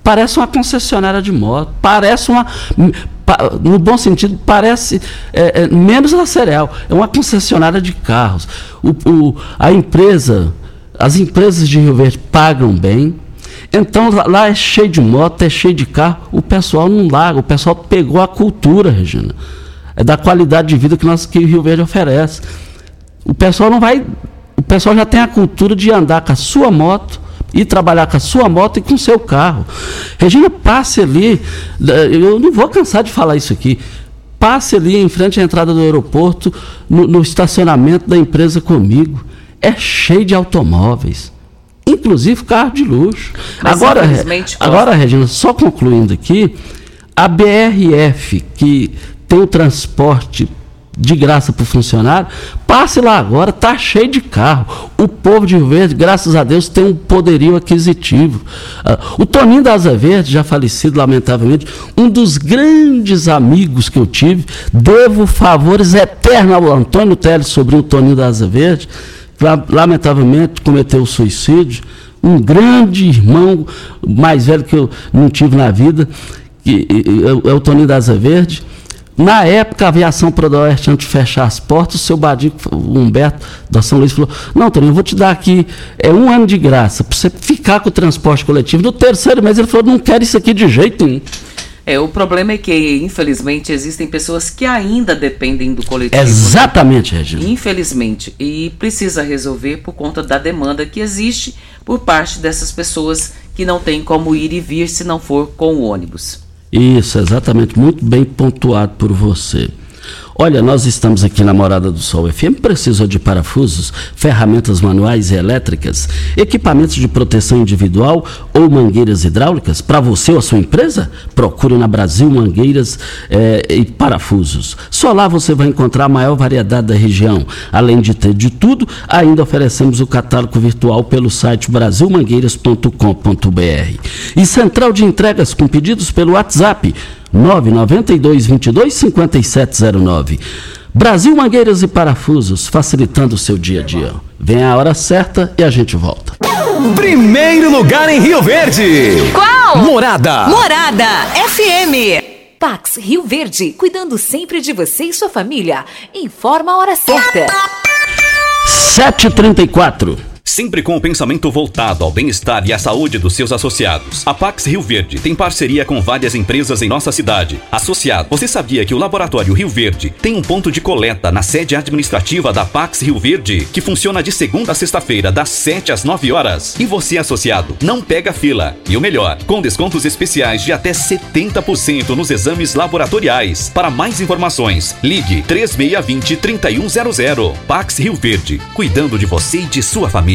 Parece 0.04 0.38
uma 0.38 0.47
concessionária 0.47 1.21
de 1.21 1.32
moto, 1.32 1.73
parece 1.82 2.30
uma. 2.30 2.45
No 3.61 3.79
bom 3.79 3.97
sentido, 3.97 4.39
parece 4.45 5.01
é, 5.33 5.63
é, 5.63 5.67
menos 5.67 6.13
a 6.13 6.25
cereal, 6.25 6.71
é 6.88 6.93
uma 6.93 7.07
concessionária 7.07 7.81
de 7.81 7.91
carros. 7.91 8.47
O, 8.83 8.89
o, 9.09 9.35
a 9.57 9.71
empresa 9.71 10.53
as 10.99 11.17
empresas 11.17 11.67
de 11.67 11.79
Rio 11.79 11.95
Verde 11.95 12.17
pagam 12.17 12.73
bem. 12.73 13.15
Então 13.71 14.09
lá 14.27 14.47
é 14.47 14.55
cheio 14.55 14.88
de 14.88 15.01
moto, 15.01 15.41
é 15.41 15.49
cheio 15.49 15.73
de 15.73 15.85
carro. 15.85 16.17
O 16.31 16.41
pessoal 16.41 16.88
não 16.88 17.07
larga, 17.07 17.39
o 17.39 17.43
pessoal 17.43 17.75
pegou 17.75 18.21
a 18.21 18.27
cultura, 18.27 18.89
Regina. 18.89 19.35
É 19.95 20.03
da 20.03 20.17
qualidade 20.17 20.69
de 20.69 20.77
vida 20.77 20.97
que, 20.97 21.05
nós, 21.05 21.25
que 21.25 21.39
Rio 21.39 21.61
Verde 21.61 21.81
oferece. 21.81 22.41
O 23.23 23.33
pessoal 23.33 23.69
não 23.69 23.79
vai. 23.79 24.05
O 24.55 24.61
pessoal 24.61 24.95
já 24.95 25.05
tem 25.05 25.19
a 25.19 25.27
cultura 25.27 25.75
de 25.75 25.91
andar 25.91 26.21
com 26.21 26.31
a 26.31 26.35
sua 26.35 26.71
moto 26.71 27.19
e 27.55 27.65
trabalhar 27.65 28.05
com 28.05 28.17
a 28.17 28.19
sua 28.19 28.47
moto 28.47 28.77
e 28.77 28.81
com 28.81 28.93
o 28.93 28.99
seu 28.99 29.17
carro. 29.17 29.65
Regina, 30.19 30.49
passe 30.49 31.01
ali. 31.01 31.41
Eu 32.11 32.39
não 32.39 32.51
vou 32.51 32.67
cansar 32.67 33.01
de 33.01 33.11
falar 33.11 33.35
isso 33.35 33.53
aqui. 33.53 33.79
Passe 34.37 34.75
ali 34.75 34.97
em 34.97 35.09
frente 35.09 35.39
à 35.39 35.43
entrada 35.43 35.73
do 35.73 35.79
aeroporto, 35.79 36.53
no, 36.87 37.07
no 37.07 37.21
estacionamento 37.21 38.07
da 38.07 38.17
empresa 38.17 38.61
comigo 38.61 39.23
é 39.65 39.75
cheio 39.75 40.23
de 40.23 40.35
automóveis, 40.35 41.31
inclusive 41.87 42.43
carro 42.43 42.71
de 42.71 42.83
luxo. 42.83 43.33
Mas 43.63 43.81
agora, 43.81 44.01
agora, 44.59 44.93
Regina, 44.93 45.25
só 45.25 45.55
concluindo 45.55 46.13
aqui, 46.13 46.55
a 47.15 47.27
BRF, 47.27 48.43
que 48.55 48.91
tem 49.27 49.39
o 49.39 49.47
transporte 49.47 50.47
de 50.97 51.15
graça 51.15 51.51
para 51.51 51.63
o 51.63 51.65
funcionário, 51.65 52.27
passe 52.65 53.01
lá 53.01 53.17
agora, 53.17 53.51
tá 53.51 53.77
cheio 53.77 54.08
de 54.08 54.21
carro. 54.21 54.91
O 54.97 55.08
povo 55.08 55.45
de 55.45 55.55
Rio 55.55 55.67
Verde, 55.67 55.93
graças 55.93 56.36
a 56.36 56.43
Deus, 56.43 56.69
tem 56.69 56.86
um 56.86 56.95
poderio 56.95 57.55
aquisitivo. 57.55 58.41
Uh, 58.79 59.23
o 59.23 59.25
Toninho 59.25 59.62
da 59.62 59.73
Asa 59.73 59.95
Verde, 59.95 60.31
já 60.31 60.43
falecido 60.43 60.97
lamentavelmente, 60.97 61.67
um 61.97 62.10
dos 62.10 62.38
grandes 62.38 63.27
amigos 63.27 63.89
que 63.89 63.99
eu 63.99 64.05
tive, 64.05 64.45
devo 64.71 65.27
favores 65.27 65.93
eternos 65.93 66.55
ao 66.55 66.73
Antônio 66.73 67.15
Teles 67.15 67.47
sobre 67.47 67.75
o 67.75 67.84
Toninho 67.84 68.15
da 68.15 68.27
Asa 68.27 68.47
Verde, 68.47 68.88
lamentavelmente 69.69 70.62
cometeu 70.62 71.05
suicídio. 71.05 71.84
Um 72.23 72.39
grande 72.39 73.05
irmão, 73.05 73.67
mais 74.08 74.47
velho 74.47 74.63
que 74.63 74.75
eu 74.75 74.89
não 75.13 75.29
tive 75.29 75.55
na 75.55 75.69
vida, 75.69 76.08
que 76.63 76.88
é, 77.45 77.49
é 77.49 77.53
o 77.53 77.60
Toninho 77.60 77.86
da 77.86 77.97
Asa 77.97 78.15
Verde. 78.15 78.63
Na 79.17 79.45
época, 79.45 79.86
a 79.86 79.88
aviação 79.88 80.30
Prodoeste, 80.30 80.89
antes 80.89 81.08
de 81.08 81.12
fechar 81.12 81.45
as 81.45 81.60
portas, 81.60 81.95
o 81.95 82.04
seu 82.04 82.17
Badico, 82.17 82.75
o 82.75 82.99
Humberto 82.99 83.45
da 83.69 83.82
São 83.82 83.97
Luís, 83.97 84.12
falou: 84.12 84.30
Não, 84.54 84.69
Toninho, 84.69 84.89
eu 84.89 84.93
vou 84.93 85.04
te 85.04 85.15
dar 85.15 85.32
aqui 85.32 85.65
é 85.97 86.12
um 86.12 86.30
ano 86.30 86.45
de 86.45 86.58
graça 86.58 87.04
para 87.04 87.17
você 87.17 87.30
ficar 87.30 87.80
com 87.80 87.88
o 87.88 87.91
transporte 87.91 88.43
coletivo. 88.43 88.84
No 88.84 88.91
terceiro 88.91 89.41
mês, 89.41 89.58
ele 89.58 89.67
falou: 89.67 89.86
Não 89.86 89.99
quero 89.99 90.24
isso 90.24 90.38
aqui 90.38 90.53
de 90.53 90.68
jeito 90.68 91.05
nenhum. 91.05 91.22
É, 91.86 91.99
o 91.99 92.07
problema 92.07 92.53
é 92.53 92.57
que, 92.57 92.97
infelizmente, 93.03 93.72
existem 93.72 94.07
pessoas 94.07 94.49
que 94.49 94.66
ainda 94.66 95.13
dependem 95.13 95.74
do 95.74 95.86
coletivo. 95.86 96.22
Né? 96.22 96.28
Exatamente, 96.28 97.13
né? 97.13 97.20
Regina. 97.20 97.45
Infelizmente. 97.45 98.36
E 98.39 98.72
precisa 98.80 99.22
resolver 99.22 99.78
por 99.78 99.93
conta 99.93 100.24
da 100.24 100.39
demanda 100.39 100.86
que 100.86 100.99
existe 100.99 101.55
por 101.86 101.99
parte 101.99 102.39
dessas 102.39 102.72
pessoas 102.72 103.34
que 103.53 103.63
não 103.63 103.80
têm 103.80 104.03
como 104.03 104.36
ir 104.36 104.51
e 104.51 104.59
vir 104.59 104.89
se 104.89 105.03
não 105.03 105.20
for 105.20 105.51
com 105.55 105.76
o 105.76 105.84
ônibus. 105.84 106.44
Isso, 106.76 107.19
exatamente. 107.19 107.80
Muito 107.80 108.03
bem 108.03 108.26
pontuado 108.26 108.93
por 108.97 109.11
você. 109.13 109.69
Olha, 110.38 110.61
nós 110.61 110.86
estamos 110.86 111.23
aqui 111.23 111.45
na 111.45 111.53
Morada 111.53 111.89
do 111.89 111.99
Sol 111.99 112.29
FM, 112.29 112.59
precisou 112.61 113.07
de 113.07 113.17
parafusos, 113.17 113.93
ferramentas 114.17 114.81
manuais 114.81 115.31
e 115.31 115.36
elétricas, 115.36 116.09
equipamentos 116.36 116.95
de 116.95 117.07
proteção 117.07 117.59
individual 117.59 118.25
ou 118.53 118.69
mangueiras 118.69 119.23
hidráulicas 119.23 119.79
para 119.79 120.01
você 120.01 120.33
ou 120.33 120.39
a 120.39 120.41
sua 120.41 120.57
empresa? 120.57 121.09
Procure 121.33 121.77
na 121.77 121.88
Brasil 121.88 122.29
Mangueiras 122.29 122.99
é, 123.29 123.65
e 123.69 123.86
Parafusos. 123.86 124.75
Só 124.91 125.13
lá 125.13 125.29
você 125.29 125.53
vai 125.53 125.67
encontrar 125.67 126.03
a 126.03 126.09
maior 126.09 126.36
variedade 126.36 126.88
da 126.88 126.95
região. 126.95 127.47
Além 127.71 128.01
de 128.01 128.13
ter 128.13 128.33
de 128.33 128.49
tudo, 128.49 128.86
ainda 129.07 129.41
oferecemos 129.41 130.01
o 130.01 130.07
catálogo 130.07 130.59
virtual 130.59 131.01
pelo 131.05 131.29
site 131.29 131.71
brasilmangueiras.com.br. 131.71 133.99
E 134.36 134.45
central 134.45 134.91
de 134.91 135.05
entregas 135.05 135.53
com 135.53 135.65
pedidos 135.65 136.11
pelo 136.11 136.33
WhatsApp 136.33 136.93
992 137.36 138.47
22 138.47 138.93
5709. 138.93 140.39
Brasil 140.93 141.36
Mangueiras 141.36 141.83
e 141.83 141.88
Parafusos, 141.88 142.67
facilitando 142.67 143.36
o 143.36 143.38
seu 143.38 143.57
dia 143.57 143.81
a 143.81 143.83
dia. 143.83 144.13
Vem 144.39 144.63
a 144.63 144.75
hora 144.77 144.93
certa 144.93 145.53
e 145.57 145.63
a 145.63 145.69
gente 145.69 145.97
volta. 145.97 146.33
Primeiro 146.95 147.69
lugar 147.69 148.07
em 148.07 148.21
Rio 148.21 148.41
Verde. 148.41 149.17
Qual? 149.33 149.77
Morada. 149.83 150.47
Morada 150.47 151.05
FM. 151.49 152.33
Pax 152.57 152.95
Rio 152.97 153.23
Verde, 153.23 153.73
cuidando 153.73 154.17
sempre 154.17 154.61
de 154.61 154.71
você 154.71 155.05
e 155.05 155.13
sua 155.13 155.29
família. 155.29 155.83
Informa 156.13 156.71
a 156.71 156.77
hora 156.77 156.95
certa. 156.95 157.45
7h34. 158.67 160.34
Sempre 160.45 160.83
com 160.83 160.95
o 160.95 161.01
pensamento 161.01 161.51
voltado 161.51 162.03
ao 162.03 162.11
bem-estar 162.11 162.65
e 162.67 162.71
à 162.71 162.77
saúde 162.77 163.17
dos 163.17 163.33
seus 163.33 163.51
associados. 163.51 164.21
A 164.27 164.33
Pax 164.33 164.67
Rio 164.67 164.81
Verde 164.81 165.19
tem 165.19 165.33
parceria 165.33 165.83
com 165.83 165.99
várias 165.99 166.35
empresas 166.35 166.83
em 166.83 166.87
nossa 166.87 167.11
cidade. 167.11 167.59
Associado, 167.71 168.29
você 168.29 168.47
sabia 168.47 168.85
que 168.85 168.93
o 168.93 168.97
Laboratório 168.97 169.53
Rio 169.53 169.67
Verde 169.67 170.13
tem 170.21 170.35
um 170.35 170.43
ponto 170.43 170.71
de 170.71 170.79
coleta 170.79 171.31
na 171.31 171.41
sede 171.41 171.75
administrativa 171.75 172.53
da 172.53 172.63
Pax 172.63 173.01
Rio 173.01 173.17
Verde, 173.17 173.67
que 173.73 173.81
funciona 173.81 174.21
de 174.21 174.31
segunda 174.31 174.71
a 174.71 174.75
sexta-feira, 174.75 175.31
das 175.31 175.49
7 175.49 175.91
às 175.91 176.03
9 176.03 176.31
horas? 176.31 176.75
E 176.79 176.85
você, 176.85 177.17
associado, 177.17 177.75
não 177.81 178.01
pega 178.01 178.31
fila. 178.31 178.77
E 178.87 178.95
o 178.95 179.01
melhor, 179.01 179.37
com 179.47 179.61
descontos 179.61 180.05
especiais 180.05 180.61
de 180.63 180.71
até 180.71 180.91
70% 180.91 182.09
nos 182.09 182.29
exames 182.29 182.75
laboratoriais. 182.75 183.71
Para 183.73 183.89
mais 183.89 184.21
informações, 184.21 184.95
ligue 185.01 185.41
3620 185.41 186.37
3100. 186.37 187.53
Pax 187.67 187.97
Rio 187.97 188.13
Verde, 188.13 188.61
cuidando 188.75 189.17
de 189.17 189.25
você 189.25 189.57
e 189.57 189.65
de 189.65 189.81
sua 189.81 190.07
família. 190.07 190.34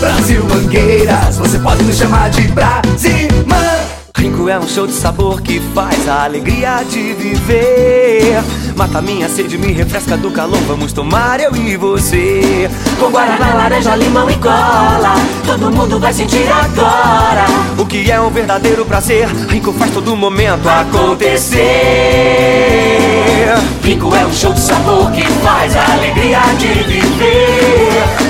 Brasil 0.00 0.42
Mangueiras, 0.44 1.36
você 1.36 1.58
pode 1.58 1.84
nos 1.84 1.94
chamar 1.94 2.30
de 2.30 2.48
Brasimã. 2.48 3.60
Rico 4.16 4.48
é 4.48 4.58
um 4.58 4.66
show 4.66 4.86
de 4.86 4.94
sabor 4.94 5.42
que 5.42 5.60
faz 5.74 6.08
a 6.08 6.24
alegria 6.24 6.82
de 6.88 7.12
viver. 7.12 8.42
Mata 8.76 9.02
minha 9.02 9.28
sede, 9.28 9.58
me 9.58 9.72
refresca 9.72 10.16
do 10.16 10.30
calor. 10.30 10.58
Vamos 10.66 10.94
tomar 10.94 11.38
eu 11.38 11.54
e 11.54 11.76
você. 11.76 12.70
Com 12.98 13.10
guaraná, 13.10 13.52
laranja, 13.54 13.94
limão 13.94 14.30
e 14.30 14.36
cola. 14.36 15.14
Todo 15.44 15.70
mundo 15.70 16.00
vai 16.00 16.14
sentir 16.14 16.48
agora. 16.50 17.44
O 17.76 17.84
que 17.84 18.10
é 18.10 18.18
um 18.18 18.30
verdadeiro 18.30 18.86
prazer. 18.86 19.28
Rico 19.48 19.70
faz 19.74 19.90
todo 19.90 20.16
momento 20.16 20.66
acontecer. 20.66 21.60
Rico 23.84 24.14
é 24.14 24.24
um 24.24 24.32
show 24.32 24.54
de 24.54 24.60
sabor 24.60 25.10
que 25.10 25.26
faz 25.42 25.76
a 25.76 25.92
alegria 25.92 26.40
de 26.58 26.68
viver. 26.84 28.29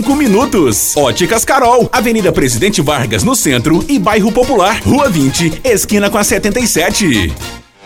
minutos. 0.00 0.96
Óticas 0.96 1.44
Carol, 1.44 1.88
Avenida 1.92 2.32
Presidente 2.32 2.80
Vargas 2.80 3.22
no 3.22 3.36
centro 3.36 3.84
e 3.88 3.98
Bairro 3.98 4.32
Popular, 4.32 4.80
Rua 4.84 5.08
20, 5.08 5.60
esquina 5.64 6.10
com 6.10 6.18
a 6.18 6.24
77. 6.24 7.32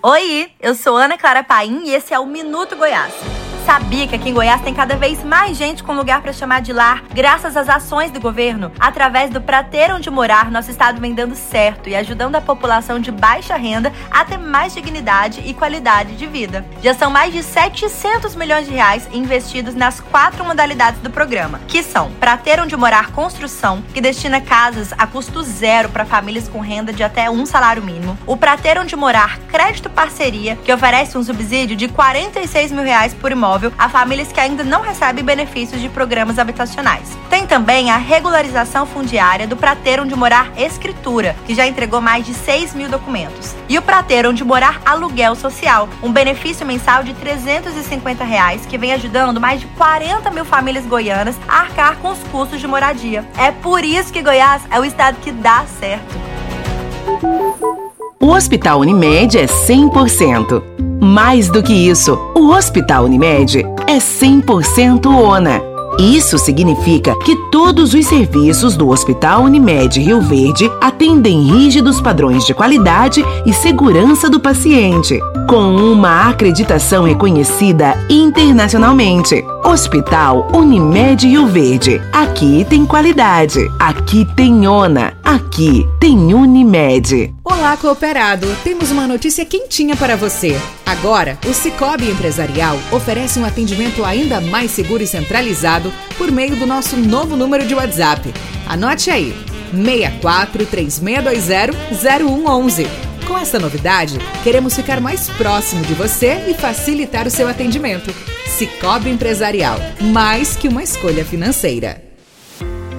Oi, 0.00 0.48
eu 0.60 0.76
sou 0.76 0.96
Ana 0.96 1.18
Clara 1.18 1.42
Paim 1.42 1.82
e 1.84 1.90
esse 1.92 2.14
é 2.14 2.18
o 2.20 2.24
Minuto 2.24 2.76
Goiás. 2.76 3.12
Sabia 3.68 4.06
que 4.06 4.14
aqui 4.14 4.30
em 4.30 4.32
Goiás 4.32 4.62
tem 4.62 4.72
cada 4.72 4.96
vez 4.96 5.22
mais 5.22 5.54
gente 5.54 5.82
com 5.82 5.92
lugar 5.92 6.22
para 6.22 6.32
chamar 6.32 6.62
de 6.62 6.72
lar, 6.72 7.04
graças 7.12 7.54
às 7.54 7.68
ações 7.68 8.10
do 8.10 8.18
governo? 8.18 8.72
Através 8.80 9.28
do 9.28 9.42
Prater 9.42 9.94
Onde 9.94 10.08
Morar, 10.08 10.50
nosso 10.50 10.70
estado 10.70 10.98
vem 11.02 11.12
dando 11.12 11.34
certo 11.34 11.86
e 11.86 11.94
ajudando 11.94 12.36
a 12.36 12.40
população 12.40 12.98
de 12.98 13.12
baixa 13.12 13.56
renda 13.56 13.92
a 14.10 14.24
ter 14.24 14.38
mais 14.38 14.72
dignidade 14.72 15.42
e 15.44 15.52
qualidade 15.52 16.16
de 16.16 16.26
vida. 16.26 16.64
Já 16.82 16.94
são 16.94 17.10
mais 17.10 17.30
de 17.30 17.42
700 17.42 18.34
milhões 18.36 18.66
de 18.66 18.72
reais 18.72 19.06
investidos 19.12 19.74
nas 19.74 20.00
quatro 20.00 20.46
modalidades 20.46 21.02
do 21.02 21.10
programa, 21.10 21.60
que 21.68 21.82
são 21.82 22.10
Prater 22.12 22.62
Onde 22.62 22.74
Morar 22.74 23.10
Construção, 23.10 23.82
que 23.92 24.00
destina 24.00 24.40
casas 24.40 24.94
a 24.96 25.06
custo 25.06 25.42
zero 25.42 25.90
para 25.90 26.06
famílias 26.06 26.48
com 26.48 26.60
renda 26.60 26.90
de 26.90 27.02
até 27.02 27.28
um 27.28 27.44
salário 27.44 27.82
mínimo, 27.82 28.16
o 28.26 28.34
Prater 28.34 28.78
Onde 28.78 28.96
Morar 28.96 29.38
Crédito 29.40 29.90
Parceria, 29.90 30.56
que 30.56 30.72
oferece 30.72 31.18
um 31.18 31.22
subsídio 31.22 31.76
de 31.76 31.86
46 31.86 32.72
mil 32.72 32.84
reais 32.84 33.12
por 33.12 33.30
imóvel 33.30 33.57
imóvel 33.58 33.72
a 33.76 33.88
famílias 33.88 34.30
que 34.32 34.40
ainda 34.40 34.62
não 34.62 34.80
recebem 34.80 35.24
benefícios 35.24 35.80
de 35.80 35.88
programas 35.88 36.38
habitacionais. 36.38 37.18
Tem 37.28 37.46
também 37.46 37.90
a 37.90 37.96
regularização 37.96 38.86
fundiária 38.86 39.46
do 39.46 39.56
Prateiro 39.56 40.04
onde 40.04 40.14
morar 40.14 40.52
escritura, 40.56 41.34
que 41.44 41.54
já 41.54 41.66
entregou 41.66 42.00
mais 42.00 42.24
de 42.24 42.32
6 42.32 42.74
mil 42.74 42.88
documentos. 42.88 43.54
E 43.68 43.76
o 43.76 43.82
Prateiro 43.82 44.30
onde 44.30 44.44
morar 44.44 44.80
aluguel 44.86 45.34
social, 45.34 45.88
um 46.02 46.12
benefício 46.12 46.64
mensal 46.64 47.02
de 47.02 47.12
350 47.14 48.24
reais 48.24 48.64
que 48.64 48.78
vem 48.78 48.92
ajudando 48.92 49.40
mais 49.40 49.60
de 49.60 49.66
40 49.68 50.30
mil 50.30 50.44
famílias 50.44 50.86
goianas 50.86 51.36
a 51.48 51.60
arcar 51.60 51.96
com 51.96 52.10
os 52.10 52.18
custos 52.30 52.60
de 52.60 52.66
moradia. 52.66 53.24
É 53.36 53.50
por 53.50 53.84
isso 53.84 54.12
que 54.12 54.22
Goiás 54.22 54.62
é 54.70 54.78
o 54.78 54.84
estado 54.84 55.18
que 55.20 55.32
dá 55.32 55.64
certo. 55.80 56.16
O 58.20 58.32
Hospital 58.32 58.80
Unimed 58.80 59.38
é 59.38 59.46
100%. 59.46 60.60
Mais 61.00 61.48
do 61.48 61.62
que 61.62 61.72
isso, 61.72 62.18
o 62.34 62.48
Hospital 62.50 63.04
Unimed 63.04 63.64
é 63.86 63.98
100% 63.98 65.06
ONA. 65.06 65.62
Isso 66.00 66.36
significa 66.36 67.16
que 67.20 67.36
todos 67.52 67.94
os 67.94 68.06
serviços 68.06 68.76
do 68.76 68.88
Hospital 68.88 69.44
Unimed 69.44 70.00
Rio 70.00 70.20
Verde 70.20 70.68
atendem 70.80 71.42
rígidos 71.42 72.00
padrões 72.00 72.44
de 72.44 72.54
qualidade 72.54 73.24
e 73.46 73.52
segurança 73.52 74.28
do 74.28 74.40
paciente, 74.40 75.20
com 75.48 75.74
uma 75.74 76.28
acreditação 76.28 77.04
reconhecida 77.04 77.94
internacionalmente. 78.10 79.42
Hospital 79.64 80.46
Unimed 80.54 81.26
Rio 81.26 81.46
Verde. 81.46 81.98
Aqui 82.12 82.66
tem 82.68 82.84
qualidade. 82.84 83.60
Aqui 83.78 84.26
tem 84.36 84.68
ONA. 84.68 85.14
Aqui 85.24 85.88
tem 85.98 86.34
Unimed. 86.34 87.34
Olá, 87.42 87.78
cooperado. 87.78 88.46
Temos 88.62 88.90
uma 88.90 89.06
notícia 89.06 89.42
quentinha 89.46 89.96
para 89.96 90.16
você. 90.16 90.54
Agora, 90.84 91.38
o 91.46 91.54
Cicobi 91.54 92.10
Empresarial 92.10 92.76
oferece 92.92 93.38
um 93.38 93.44
atendimento 93.46 94.04
ainda 94.04 94.42
mais 94.42 94.70
seguro 94.70 95.02
e 95.02 95.06
centralizado 95.06 95.90
por 96.18 96.30
meio 96.30 96.56
do 96.56 96.66
nosso 96.66 96.94
novo 96.94 97.36
número 97.36 97.66
de 97.66 97.74
WhatsApp. 97.74 98.34
Anote 98.68 99.10
aí: 99.10 99.34
64 99.72 100.66
3620 100.66 101.74
0111. 102.02 103.07
Com 103.28 103.36
essa 103.36 103.58
novidade, 103.58 104.18
queremos 104.42 104.74
ficar 104.74 105.02
mais 105.02 105.28
próximo 105.28 105.84
de 105.84 105.92
você 105.92 106.46
e 106.48 106.54
facilitar 106.54 107.26
o 107.26 107.30
seu 107.30 107.46
atendimento. 107.46 108.10
Cicobi 108.46 109.10
Empresarial, 109.10 109.78
mais 110.00 110.56
que 110.56 110.66
uma 110.66 110.82
escolha 110.82 111.26
financeira. 111.26 112.07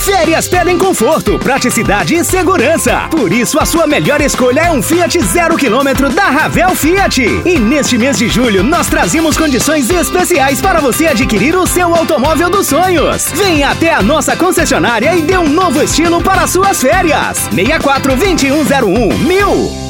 Férias 0.00 0.48
pedem 0.48 0.78
conforto, 0.78 1.38
praticidade 1.38 2.14
e 2.14 2.24
segurança. 2.24 3.06
Por 3.10 3.30
isso, 3.30 3.58
a 3.58 3.66
sua 3.66 3.86
melhor 3.86 4.20
escolha 4.22 4.60
é 4.60 4.72
um 4.72 4.82
Fiat 4.82 5.20
zero 5.20 5.56
quilômetro 5.56 6.08
da 6.08 6.24
Ravel 6.24 6.74
Fiat. 6.74 7.22
E 7.22 7.58
neste 7.58 7.98
mês 7.98 8.16
de 8.16 8.26
julho, 8.28 8.62
nós 8.62 8.86
trazemos 8.86 9.36
condições 9.36 9.90
especiais 9.90 10.60
para 10.60 10.80
você 10.80 11.06
adquirir 11.06 11.54
o 11.54 11.66
seu 11.66 11.94
automóvel 11.94 12.48
dos 12.48 12.66
sonhos. 12.66 13.30
Venha 13.34 13.70
até 13.70 13.92
a 13.92 14.02
nossa 14.02 14.34
concessionária 14.34 15.14
e 15.14 15.20
dê 15.20 15.36
um 15.36 15.48
novo 15.48 15.82
estilo 15.82 16.22
para 16.22 16.46
suas 16.46 16.80
férias. 16.80 17.48
64 17.52 18.16
2101 18.16 19.18
mil. 19.18 19.89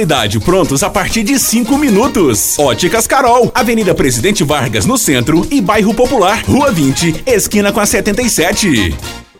prontos 0.43 0.83
a 0.83 0.89
partir 0.89 1.23
de 1.23 1.37
5 1.37 1.77
minutos. 1.77 2.57
Óticas 2.57 3.07
Carol, 3.07 3.51
Avenida 3.53 3.93
Presidente 3.93 4.43
Vargas 4.43 4.85
no 4.85 4.97
centro 4.97 5.45
e 5.51 5.61
Bairro 5.61 5.93
Popular, 5.93 6.43
Rua 6.45 6.71
20, 6.71 7.23
esquina 7.27 7.71
com 7.71 7.79
a 7.79 7.85
77. 7.85 9.20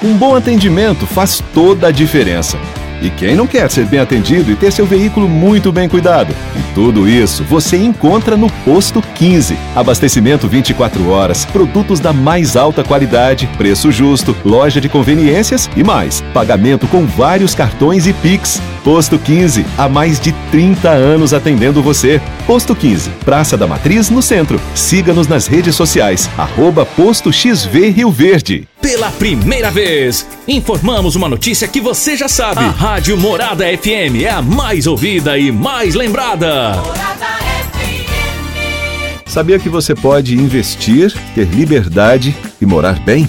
Um 0.00 0.16
bom 0.16 0.36
atendimento 0.36 1.06
faz 1.08 1.42
toda 1.52 1.88
a 1.88 1.90
diferença. 1.90 2.56
E 3.02 3.10
quem 3.10 3.34
não 3.34 3.48
quer 3.48 3.68
ser 3.68 3.84
bem 3.84 3.98
atendido 3.98 4.50
e 4.50 4.56
ter 4.56 4.72
seu 4.72 4.86
veículo 4.86 5.28
muito 5.28 5.72
bem 5.72 5.88
cuidado? 5.88 6.32
E 6.56 6.74
tudo 6.74 7.08
isso 7.08 7.42
você 7.44 7.76
encontra 7.76 8.36
no 8.36 8.50
Posto 8.64 9.02
15. 9.02 9.56
Abastecimento 9.74 10.46
24 10.48 11.08
horas, 11.08 11.44
produtos 11.44 11.98
da 11.98 12.12
mais 12.12 12.56
alta 12.56 12.84
qualidade, 12.84 13.48
preço 13.56 13.90
justo, 13.90 14.36
loja 14.44 14.80
de 14.80 14.88
conveniências 14.88 15.68
e 15.76 15.82
mais. 15.82 16.22
Pagamento 16.32 16.86
com 16.86 17.04
vários 17.04 17.54
cartões 17.54 18.06
e 18.06 18.12
Pix. 18.12 18.60
Posto 18.84 19.18
15, 19.18 19.64
há 19.76 19.88
mais 19.88 20.20
de 20.20 20.32
30 20.50 20.88
anos 20.88 21.34
atendendo 21.34 21.82
você. 21.82 22.20
Posto 22.46 22.74
15, 22.74 23.10
Praça 23.24 23.56
da 23.56 23.66
Matriz, 23.66 24.10
no 24.10 24.22
centro. 24.22 24.60
Siga-nos 24.74 25.26
nas 25.26 25.46
redes 25.46 25.74
sociais, 25.74 26.28
arroba 26.36 26.86
Posto 26.86 27.32
XV 27.32 27.90
Rio 27.90 28.10
Verde. 28.10 28.68
Pela 28.80 29.10
primeira 29.10 29.70
vez, 29.70 30.26
informamos 30.46 31.16
uma 31.16 31.28
notícia 31.28 31.68
que 31.68 31.80
você 31.80 32.16
já 32.16 32.28
sabe. 32.28 32.60
A 32.60 32.70
Rádio 32.70 33.16
Morada 33.16 33.64
FM 33.64 34.22
é 34.24 34.30
a 34.30 34.40
mais 34.40 34.86
ouvida 34.86 35.38
e 35.38 35.52
mais 35.52 35.94
lembrada. 35.94 36.72
Sabia 39.26 39.58
que 39.58 39.68
você 39.68 39.94
pode 39.94 40.34
investir, 40.34 41.12
ter 41.34 41.44
liberdade 41.44 42.34
e 42.60 42.66
morar 42.66 42.98
bem? 43.00 43.28